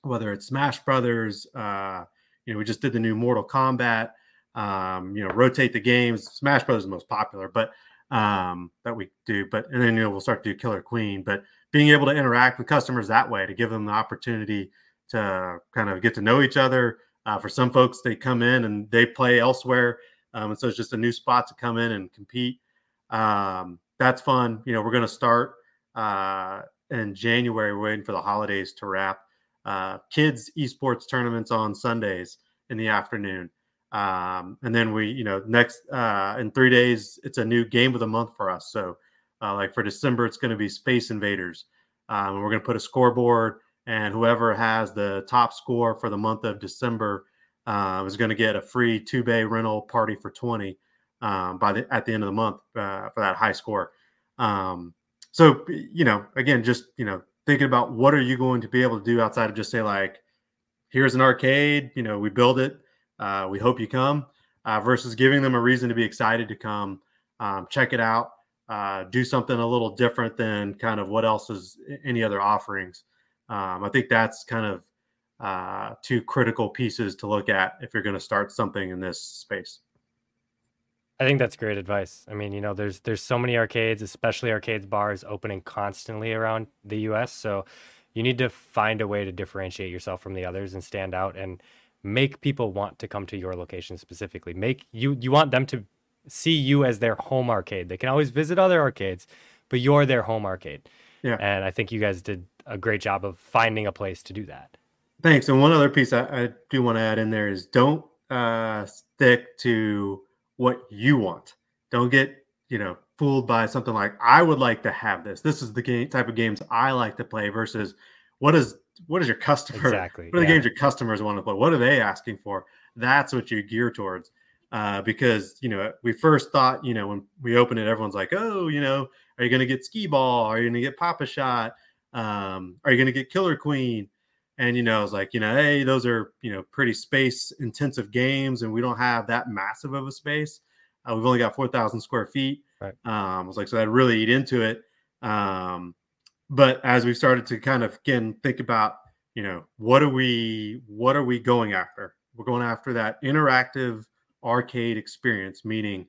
whether 0.02 0.32
it's 0.32 0.46
Smash 0.46 0.80
Brothers, 0.80 1.46
uh, 1.54 2.04
you 2.44 2.52
know, 2.52 2.58
we 2.58 2.64
just 2.64 2.82
did 2.82 2.92
the 2.92 3.00
new 3.00 3.14
Mortal 3.14 3.44
Kombat. 3.44 4.10
Um, 4.56 5.14
you 5.14 5.22
know, 5.22 5.34
rotate 5.34 5.72
the 5.72 5.80
games. 5.80 6.24
Smash 6.24 6.64
Brothers 6.64 6.84
is 6.84 6.88
the 6.88 6.94
most 6.94 7.08
popular, 7.08 7.48
but 7.48 7.72
um, 8.10 8.70
that 8.84 8.96
we 8.96 9.08
do. 9.26 9.46
But 9.50 9.66
and 9.70 9.82
then 9.82 9.94
you 9.96 10.02
know 10.02 10.10
we'll 10.10 10.20
start 10.20 10.42
to 10.44 10.52
do 10.52 10.58
Killer 10.58 10.80
Queen. 10.80 11.22
But 11.22 11.42
being 11.72 11.90
able 11.90 12.06
to 12.06 12.12
interact 12.12 12.58
with 12.58 12.66
customers 12.66 13.06
that 13.08 13.28
way 13.28 13.44
to 13.46 13.54
give 13.54 13.70
them 13.70 13.84
the 13.84 13.92
opportunity 13.92 14.70
to 15.10 15.58
kind 15.74 15.90
of 15.90 16.00
get 16.00 16.14
to 16.14 16.22
know 16.22 16.40
each 16.40 16.56
other. 16.56 16.98
Uh, 17.26 17.38
for 17.38 17.48
some 17.48 17.70
folks, 17.70 18.00
they 18.02 18.14
come 18.16 18.42
in 18.42 18.64
and 18.64 18.88
they 18.90 19.04
play 19.04 19.40
elsewhere, 19.40 19.98
um, 20.36 20.50
and 20.50 20.60
so 20.60 20.68
it's 20.68 20.76
just 20.76 20.92
a 20.92 20.98
new 20.98 21.12
spot 21.12 21.46
to 21.46 21.54
come 21.54 21.78
in 21.78 21.92
and 21.92 22.12
compete. 22.12 22.60
Um, 23.08 23.78
that's 23.98 24.20
fun. 24.20 24.62
You 24.66 24.74
know, 24.74 24.82
we're 24.82 24.90
going 24.90 25.00
to 25.00 25.08
start 25.08 25.54
uh, 25.94 26.60
in 26.90 27.14
January. 27.14 27.72
We're 27.72 27.80
waiting 27.80 28.04
for 28.04 28.12
the 28.12 28.20
holidays 28.20 28.74
to 28.74 28.86
wrap. 28.86 29.20
Uh, 29.64 29.98
kids 30.12 30.50
esports 30.58 31.08
tournaments 31.10 31.50
on 31.50 31.74
Sundays 31.74 32.36
in 32.68 32.76
the 32.76 32.86
afternoon. 32.86 33.48
Um, 33.92 34.58
and 34.62 34.74
then 34.74 34.92
we, 34.92 35.08
you 35.08 35.24
know, 35.24 35.42
next 35.46 35.80
uh, 35.90 36.36
in 36.38 36.50
three 36.50 36.68
days, 36.68 37.18
it's 37.24 37.38
a 37.38 37.44
new 37.44 37.64
game 37.64 37.94
of 37.94 38.00
the 38.00 38.06
month 38.06 38.36
for 38.36 38.50
us. 38.50 38.68
So, 38.70 38.98
uh, 39.40 39.54
like 39.54 39.72
for 39.72 39.82
December, 39.82 40.26
it's 40.26 40.36
going 40.36 40.50
to 40.50 40.56
be 40.56 40.68
Space 40.68 41.10
Invaders. 41.10 41.64
Um, 42.10 42.42
we're 42.42 42.50
going 42.50 42.60
to 42.60 42.66
put 42.66 42.76
a 42.76 42.80
scoreboard, 42.80 43.60
and 43.86 44.12
whoever 44.12 44.54
has 44.54 44.92
the 44.92 45.24
top 45.30 45.54
score 45.54 45.98
for 45.98 46.10
the 46.10 46.18
month 46.18 46.44
of 46.44 46.60
December 46.60 47.24
uh, 47.66 48.00
was 48.04 48.16
going 48.16 48.30
to 48.30 48.34
get 48.34 48.56
a 48.56 48.62
free 48.62 49.00
two 49.00 49.22
bay 49.22 49.44
rental 49.44 49.82
party 49.82 50.16
for 50.20 50.30
20 50.30 50.78
um, 51.22 51.58
by 51.58 51.72
the 51.72 51.86
at 51.94 52.04
the 52.04 52.12
end 52.12 52.22
of 52.22 52.28
the 52.28 52.32
month 52.32 52.56
uh, 52.76 53.08
for 53.10 53.20
that 53.20 53.36
high 53.36 53.52
score. 53.52 53.92
Um, 54.38 54.94
so, 55.32 55.64
you 55.68 56.04
know, 56.04 56.24
again, 56.36 56.62
just 56.62 56.84
you 56.96 57.04
know, 57.04 57.22
thinking 57.46 57.66
about 57.66 57.92
what 57.92 58.14
are 58.14 58.20
you 58.20 58.36
going 58.36 58.60
to 58.60 58.68
be 58.68 58.82
able 58.82 58.98
to 58.98 59.04
do 59.04 59.20
outside 59.20 59.50
of 59.50 59.56
just 59.56 59.70
say 59.70 59.82
like, 59.82 60.18
here's 60.88 61.14
an 61.14 61.20
arcade, 61.20 61.90
you 61.94 62.02
know, 62.02 62.18
we 62.18 62.30
build 62.30 62.58
it 62.58 62.80
uh, 63.18 63.46
we 63.50 63.58
hope 63.58 63.80
you 63.80 63.86
come 63.86 64.26
uh, 64.64 64.80
versus 64.80 65.14
giving 65.14 65.42
them 65.42 65.54
a 65.54 65.60
reason 65.60 65.88
to 65.88 65.94
be 65.94 66.04
excited 66.04 66.48
to 66.48 66.56
come, 66.56 67.00
um, 67.40 67.66
check 67.70 67.92
it 67.92 68.00
out, 68.00 68.30
uh, 68.68 69.04
do 69.04 69.24
something 69.24 69.58
a 69.58 69.66
little 69.66 69.94
different 69.94 70.36
than 70.36 70.74
kind 70.74 71.00
of 71.00 71.08
what 71.08 71.24
else 71.24 71.50
is 71.50 71.78
any 72.04 72.22
other 72.22 72.40
offerings. 72.40 73.04
Um, 73.48 73.84
I 73.84 73.88
think 73.90 74.08
that's 74.08 74.44
kind 74.44 74.66
of 74.66 74.82
uh, 75.40 75.94
two 76.02 76.22
critical 76.22 76.68
pieces 76.68 77.14
to 77.16 77.26
look 77.26 77.48
at 77.48 77.74
if 77.80 77.92
you're 77.92 78.02
going 78.02 78.14
to 78.14 78.20
start 78.20 78.52
something 78.52 78.90
in 78.90 79.00
this 79.00 79.20
space. 79.20 79.80
I 81.18 81.24
think 81.24 81.38
that's 81.38 81.56
great 81.56 81.78
advice. 81.78 82.26
I 82.30 82.34
mean, 82.34 82.52
you 82.52 82.60
know, 82.60 82.74
there's 82.74 83.00
there's 83.00 83.22
so 83.22 83.38
many 83.38 83.56
arcades, 83.56 84.02
especially 84.02 84.50
arcades 84.52 84.86
bars 84.86 85.24
opening 85.26 85.62
constantly 85.62 86.32
around 86.32 86.66
the 86.84 86.98
US, 87.10 87.32
so 87.32 87.64
you 88.12 88.22
need 88.22 88.38
to 88.38 88.48
find 88.48 89.00
a 89.00 89.08
way 89.08 89.24
to 89.24 89.32
differentiate 89.32 89.90
yourself 89.90 90.20
from 90.20 90.34
the 90.34 90.44
others 90.44 90.74
and 90.74 90.84
stand 90.84 91.14
out 91.14 91.36
and 91.36 91.62
make 92.02 92.40
people 92.40 92.72
want 92.72 92.98
to 92.98 93.08
come 93.08 93.26
to 93.26 93.36
your 93.36 93.54
location 93.54 93.96
specifically. 93.96 94.52
Make 94.52 94.86
you 94.92 95.16
you 95.20 95.30
want 95.30 95.52
them 95.52 95.64
to 95.66 95.84
see 96.28 96.52
you 96.52 96.84
as 96.84 96.98
their 96.98 97.14
home 97.14 97.50
arcade. 97.50 97.88
They 97.88 97.96
can 97.96 98.08
always 98.08 98.30
visit 98.30 98.58
other 98.58 98.80
arcades, 98.80 99.26
but 99.68 99.80
you're 99.80 100.06
their 100.06 100.22
home 100.22 100.44
arcade. 100.44 100.88
Yeah. 101.22 101.36
And 101.40 101.64
I 101.64 101.70
think 101.70 101.90
you 101.92 102.00
guys 102.00 102.20
did 102.20 102.46
a 102.66 102.76
great 102.76 103.00
job 103.00 103.24
of 103.24 103.38
finding 103.38 103.86
a 103.86 103.92
place 103.92 104.22
to 104.24 104.32
do 104.32 104.44
that. 104.46 104.76
Thanks. 105.26 105.48
And 105.48 105.60
one 105.60 105.72
other 105.72 105.88
piece 105.88 106.12
I, 106.12 106.22
I 106.44 106.48
do 106.70 106.84
want 106.84 106.98
to 106.98 107.02
add 107.02 107.18
in 107.18 107.30
there 107.30 107.48
is 107.48 107.66
don't 107.66 108.04
uh, 108.30 108.84
stick 108.84 109.58
to 109.58 110.22
what 110.56 110.82
you 110.88 111.16
want. 111.16 111.56
Don't 111.90 112.10
get, 112.10 112.46
you 112.68 112.78
know, 112.78 112.96
fooled 113.18 113.44
by 113.44 113.66
something 113.66 113.92
like 113.92 114.14
I 114.22 114.40
would 114.42 114.60
like 114.60 114.84
to 114.84 114.92
have 114.92 115.24
this. 115.24 115.40
This 115.40 115.62
is 115.62 115.72
the 115.72 115.82
game 115.82 116.08
type 116.10 116.28
of 116.28 116.36
games 116.36 116.62
I 116.70 116.92
like 116.92 117.16
to 117.16 117.24
play 117.24 117.48
versus 117.48 117.94
what 118.38 118.54
is 118.54 118.76
what 119.08 119.20
is 119.20 119.26
your 119.26 119.36
customer 119.36 119.88
exactly 119.88 120.26
what 120.26 120.38
are 120.38 120.40
the 120.40 120.46
games 120.46 120.64
your 120.64 120.74
customers 120.74 121.20
want 121.20 121.36
to 121.36 121.42
play 121.42 121.52
what 121.52 121.72
are 121.72 121.78
they 121.78 122.00
asking 122.00 122.38
for 122.42 122.64
that's 122.94 123.32
what 123.34 123.50
you 123.50 123.62
gear 123.62 123.90
towards 123.90 124.30
uh, 124.72 125.02
because 125.02 125.56
you 125.60 125.68
know 125.68 125.92
we 126.02 126.12
first 126.12 126.50
thought 126.50 126.82
you 126.84 126.94
know 126.94 127.08
when 127.08 127.22
we 127.42 127.56
opened 127.56 127.78
it 127.78 127.86
everyone's 127.86 128.14
like 128.14 128.32
oh 128.32 128.68
you 128.68 128.80
know 128.80 129.06
are 129.38 129.44
you 129.44 129.50
going 129.50 129.60
to 129.60 129.66
get 129.66 129.84
Skee-Ball 129.84 130.44
are 130.44 130.58
you 130.58 130.64
going 130.64 130.74
to 130.74 130.80
get 130.80 130.96
Pop-A-Shot 130.96 131.74
um, 132.14 132.76
are 132.84 132.92
you 132.92 132.96
going 132.96 133.06
to 133.06 133.12
get 133.12 133.30
killer 133.30 133.56
queen 133.56 134.08
and 134.58 134.76
you 134.76 134.82
know 134.82 135.02
it's 135.02 135.12
like 135.12 135.34
you 135.34 135.40
know 135.40 135.54
hey 135.54 135.84
those 135.84 136.06
are 136.06 136.32
you 136.42 136.52
know 136.52 136.62
pretty 136.70 136.94
space 136.94 137.52
intensive 137.60 138.10
games 138.10 138.62
and 138.62 138.72
we 138.72 138.80
don't 138.80 138.98
have 138.98 139.26
that 139.26 139.48
massive 139.48 139.92
of 139.92 140.06
a 140.06 140.12
space. 140.12 140.60
Uh, 141.04 141.14
we've 141.14 141.26
only 141.26 141.38
got 141.38 141.54
4000 141.54 142.00
square 142.00 142.26
feet. 142.26 142.62
Right. 142.80 142.94
Um, 143.04 143.14
I 143.14 143.42
was 143.42 143.56
like 143.56 143.68
so 143.68 143.76
that 143.76 143.88
really 143.88 144.20
eat 144.20 144.28
into 144.28 144.62
it. 144.62 144.82
Um, 145.22 145.94
but 146.50 146.84
as 146.84 147.04
we 147.04 147.14
started 147.14 147.46
to 147.46 147.58
kind 147.58 147.82
of 147.82 147.94
again 147.96 148.36
think 148.42 148.60
about 148.60 148.96
you 149.34 149.42
know 149.42 149.64
what 149.78 150.02
are 150.02 150.08
we 150.08 150.80
what 150.86 151.16
are 151.16 151.24
we 151.24 151.38
going 151.38 151.72
after? 151.72 152.14
We're 152.34 152.44
going 152.44 152.62
after 152.62 152.92
that 152.94 153.22
interactive 153.22 154.04
arcade 154.44 154.96
experience 154.96 155.64
meaning 155.64 156.06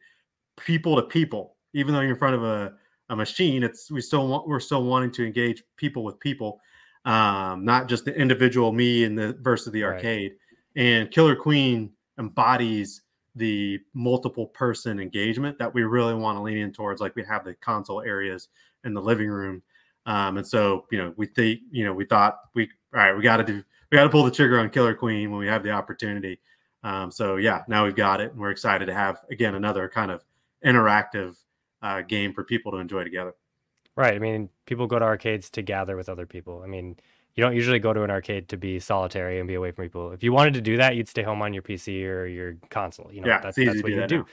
people 0.57 0.95
to 0.95 1.03
people. 1.03 1.55
Even 1.73 1.93
though 1.93 2.01
you're 2.01 2.11
in 2.11 2.17
front 2.17 2.35
of 2.35 2.43
a, 2.43 2.73
a 3.09 3.15
machine 3.15 3.63
it's 3.63 3.91
we 3.91 4.01
still 4.01 4.27
want 4.27 4.47
we're 4.47 4.59
still 4.59 4.83
wanting 4.83 5.11
to 5.11 5.25
engage 5.25 5.63
people 5.77 6.03
with 6.03 6.19
people 6.19 6.59
um, 7.07 7.65
not 7.65 7.87
just 7.87 8.05
the 8.05 8.15
individual 8.15 8.71
me 8.71 9.03
and 9.03 9.17
the 9.17 9.35
versus 9.41 9.71
the 9.73 9.83
arcade 9.83 10.33
right. 10.75 10.83
and 10.83 11.11
killer 11.11 11.35
queen 11.35 11.91
embodies 12.19 13.01
the 13.35 13.79
multiple 13.93 14.47
person 14.47 14.99
engagement 14.99 15.57
that 15.59 15.73
we 15.73 15.83
really 15.83 16.13
want 16.13 16.37
to 16.37 16.41
lean 16.41 16.57
in 16.57 16.71
towards 16.71 17.01
like 17.01 17.15
we 17.15 17.23
have 17.23 17.43
the 17.43 17.53
console 17.55 18.01
areas 18.01 18.49
in 18.83 18.93
the 18.93 19.01
living 19.01 19.29
room 19.29 19.61
um, 20.07 20.37
and 20.37 20.47
so, 20.47 20.85
you 20.89 20.97
know, 20.97 21.13
we 21.17 21.27
think, 21.27 21.59
you 21.69 21.83
know, 21.83 21.93
we 21.93 22.05
thought 22.05 22.39
we, 22.55 22.69
all 22.95 23.01
right, 23.01 23.15
we 23.15 23.21
got 23.21 23.37
to 23.37 23.43
do, 23.43 23.61
we 23.91 23.97
got 23.97 24.05
to 24.05 24.09
pull 24.09 24.23
the 24.23 24.31
trigger 24.31 24.57
on 24.57 24.69
Killer 24.69 24.95
Queen 24.95 25.29
when 25.29 25.39
we 25.39 25.47
have 25.47 25.63
the 25.63 25.71
opportunity. 25.71 26.39
Um, 26.81 27.11
so 27.11 27.35
yeah, 27.35 27.63
now 27.67 27.83
we've 27.83 27.95
got 27.95 28.21
it, 28.21 28.31
and 28.31 28.39
we're 28.39 28.51
excited 28.51 28.85
to 28.85 28.93
have 28.93 29.17
again 29.29 29.55
another 29.55 29.89
kind 29.89 30.09
of 30.09 30.23
interactive 30.65 31.35
uh, 31.81 32.01
game 32.01 32.33
for 32.33 32.45
people 32.45 32.71
to 32.71 32.77
enjoy 32.77 33.03
together. 33.03 33.33
Right. 33.97 34.13
I 34.13 34.19
mean, 34.19 34.49
people 34.67 34.85
go 34.85 34.99
to 34.99 35.05
arcades 35.05 35.49
to 35.49 35.63
gather 35.63 35.97
with 35.97 36.07
other 36.07 36.27
people. 36.27 36.61
I 36.63 36.67
mean, 36.67 36.95
you 37.33 37.43
don't 37.43 37.55
usually 37.55 37.79
go 37.79 37.93
to 37.93 38.03
an 38.03 38.11
arcade 38.11 38.47
to 38.49 38.57
be 38.57 38.79
solitary 38.79 39.39
and 39.39 39.47
be 39.47 39.55
away 39.55 39.71
from 39.71 39.85
people. 39.85 40.11
If 40.11 40.23
you 40.23 40.31
wanted 40.31 40.53
to 40.53 40.61
do 40.61 40.77
that, 40.77 40.95
you'd 40.95 41.09
stay 41.09 41.23
home 41.23 41.41
on 41.41 41.51
your 41.51 41.63
PC 41.63 42.05
or 42.05 42.27
your 42.27 42.57
console. 42.69 43.09
You 43.11 43.21
know, 43.21 43.27
yeah, 43.27 43.39
that's, 43.39 43.57
that's 43.57 43.81
what 43.81 43.91
you 43.91 44.05
do. 44.07 44.25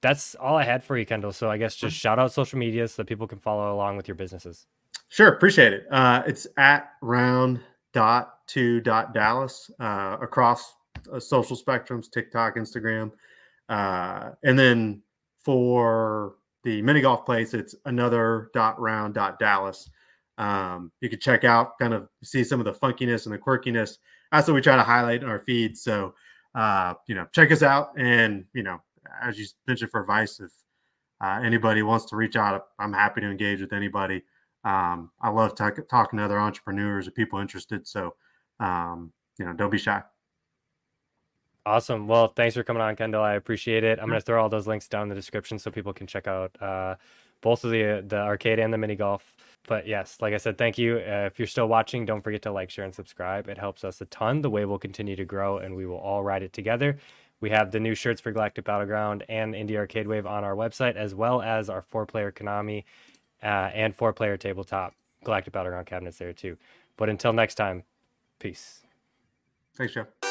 That's 0.00 0.34
all 0.34 0.56
I 0.56 0.64
had 0.64 0.84
for 0.84 0.98
you, 0.98 1.06
Kendall. 1.06 1.32
So 1.32 1.48
I 1.48 1.56
guess 1.56 1.76
just 1.76 1.96
shout 1.96 2.18
out 2.18 2.32
social 2.32 2.58
media 2.58 2.86
so 2.88 3.02
that 3.02 3.06
people 3.06 3.26
can 3.26 3.38
follow 3.38 3.72
along 3.72 3.96
with 3.96 4.08
your 4.08 4.16
businesses. 4.16 4.66
Sure, 5.08 5.28
appreciate 5.28 5.72
it. 5.72 5.86
Uh, 5.90 6.22
it's 6.26 6.48
at 6.56 6.90
round 7.00 7.60
dot 7.92 8.46
two 8.48 8.80
dot 8.80 9.14
Dallas 9.14 9.70
uh, 9.78 10.16
across 10.20 10.74
uh, 11.12 11.20
social 11.20 11.56
spectrums, 11.56 12.10
TikTok, 12.10 12.56
Instagram, 12.56 13.12
uh, 13.68 14.30
and 14.42 14.58
then 14.58 15.02
for 15.38 16.34
the 16.66 16.82
mini 16.82 17.00
golf 17.00 17.24
place, 17.24 17.54
it's 17.54 17.74
another 17.86 18.50
dot 18.52 18.78
round 18.78 19.14
dot 19.14 19.38
Dallas. 19.38 19.88
Um, 20.36 20.92
you 21.00 21.08
can 21.08 21.18
check 21.18 21.44
out, 21.44 21.78
kind 21.78 21.94
of 21.94 22.08
see 22.22 22.44
some 22.44 22.60
of 22.60 22.66
the 22.66 22.74
funkiness 22.74 23.24
and 23.24 23.34
the 23.34 23.38
quirkiness. 23.38 23.96
That's 24.30 24.46
what 24.46 24.54
we 24.54 24.60
try 24.60 24.76
to 24.76 24.82
highlight 24.82 25.22
in 25.22 25.28
our 25.28 25.38
feed. 25.38 25.78
So, 25.78 26.14
uh, 26.54 26.92
you 27.06 27.14
know, 27.14 27.26
check 27.32 27.50
us 27.50 27.62
out. 27.62 27.92
And 27.96 28.44
you 28.52 28.62
know, 28.62 28.82
as 29.22 29.38
you 29.38 29.46
mentioned 29.66 29.90
for 29.90 30.02
advice, 30.02 30.40
if 30.40 30.50
uh, 31.24 31.40
anybody 31.42 31.82
wants 31.82 32.04
to 32.06 32.16
reach 32.16 32.36
out, 32.36 32.66
I'm 32.78 32.92
happy 32.92 33.22
to 33.22 33.30
engage 33.30 33.62
with 33.62 33.72
anybody 33.72 34.22
um, 34.66 35.12
I 35.22 35.30
love 35.30 35.54
t- 35.54 35.82
talking 35.88 36.18
to 36.18 36.24
other 36.24 36.40
entrepreneurs 36.40 37.06
or 37.06 37.12
people 37.12 37.38
interested. 37.38 37.86
So, 37.86 38.16
um, 38.58 39.12
you 39.38 39.44
know, 39.44 39.52
don't 39.52 39.70
be 39.70 39.78
shy. 39.78 40.02
Awesome. 41.66 42.06
Well, 42.06 42.28
thanks 42.28 42.54
for 42.54 42.62
coming 42.62 42.80
on, 42.80 42.94
Kendall. 42.94 43.24
I 43.24 43.34
appreciate 43.34 43.82
it. 43.82 43.98
I'm 43.98 44.06
going 44.06 44.20
to 44.20 44.24
throw 44.24 44.40
all 44.40 44.48
those 44.48 44.68
links 44.68 44.86
down 44.86 45.02
in 45.02 45.08
the 45.08 45.16
description 45.16 45.58
so 45.58 45.68
people 45.72 45.92
can 45.92 46.06
check 46.06 46.28
out 46.28 46.56
uh, 46.62 46.94
both 47.40 47.64
of 47.64 47.72
the 47.72 48.04
the 48.06 48.18
arcade 48.18 48.60
and 48.60 48.72
the 48.72 48.78
mini 48.78 48.94
golf. 48.94 49.34
But 49.66 49.84
yes, 49.84 50.18
like 50.20 50.32
I 50.32 50.36
said, 50.36 50.58
thank 50.58 50.78
you. 50.78 50.98
Uh, 50.98 51.26
if 51.26 51.40
you're 51.40 51.48
still 51.48 51.66
watching, 51.66 52.04
don't 52.04 52.22
forget 52.22 52.42
to 52.42 52.52
like, 52.52 52.70
share, 52.70 52.84
and 52.84 52.94
subscribe. 52.94 53.48
It 53.48 53.58
helps 53.58 53.82
us 53.82 54.00
a 54.00 54.04
ton. 54.06 54.42
The 54.42 54.48
way 54.48 54.64
we'll 54.64 54.78
continue 54.78 55.16
to 55.16 55.24
grow, 55.24 55.58
and 55.58 55.74
we 55.74 55.86
will 55.86 55.98
all 55.98 56.22
ride 56.22 56.44
it 56.44 56.52
together. 56.52 56.98
We 57.40 57.50
have 57.50 57.72
the 57.72 57.80
new 57.80 57.96
shirts 57.96 58.20
for 58.20 58.30
Galactic 58.30 58.64
Battleground 58.64 59.24
and 59.28 59.52
Indie 59.52 59.76
Arcade 59.76 60.06
Wave 60.06 60.24
on 60.24 60.44
our 60.44 60.54
website, 60.54 60.94
as 60.94 61.16
well 61.16 61.42
as 61.42 61.68
our 61.68 61.82
four-player 61.82 62.30
Konami 62.30 62.84
uh, 63.42 63.70
and 63.74 63.94
four 63.94 64.12
player 64.12 64.36
tabletop 64.36 64.94
Galactic 65.24 65.52
Battleground 65.52 65.86
cabinets 65.86 66.18
there 66.18 66.32
too. 66.32 66.56
But 66.96 67.08
until 67.08 67.32
next 67.32 67.56
time, 67.56 67.82
peace. 68.38 68.82
Thanks, 69.74 69.94
Jeff. 69.94 70.25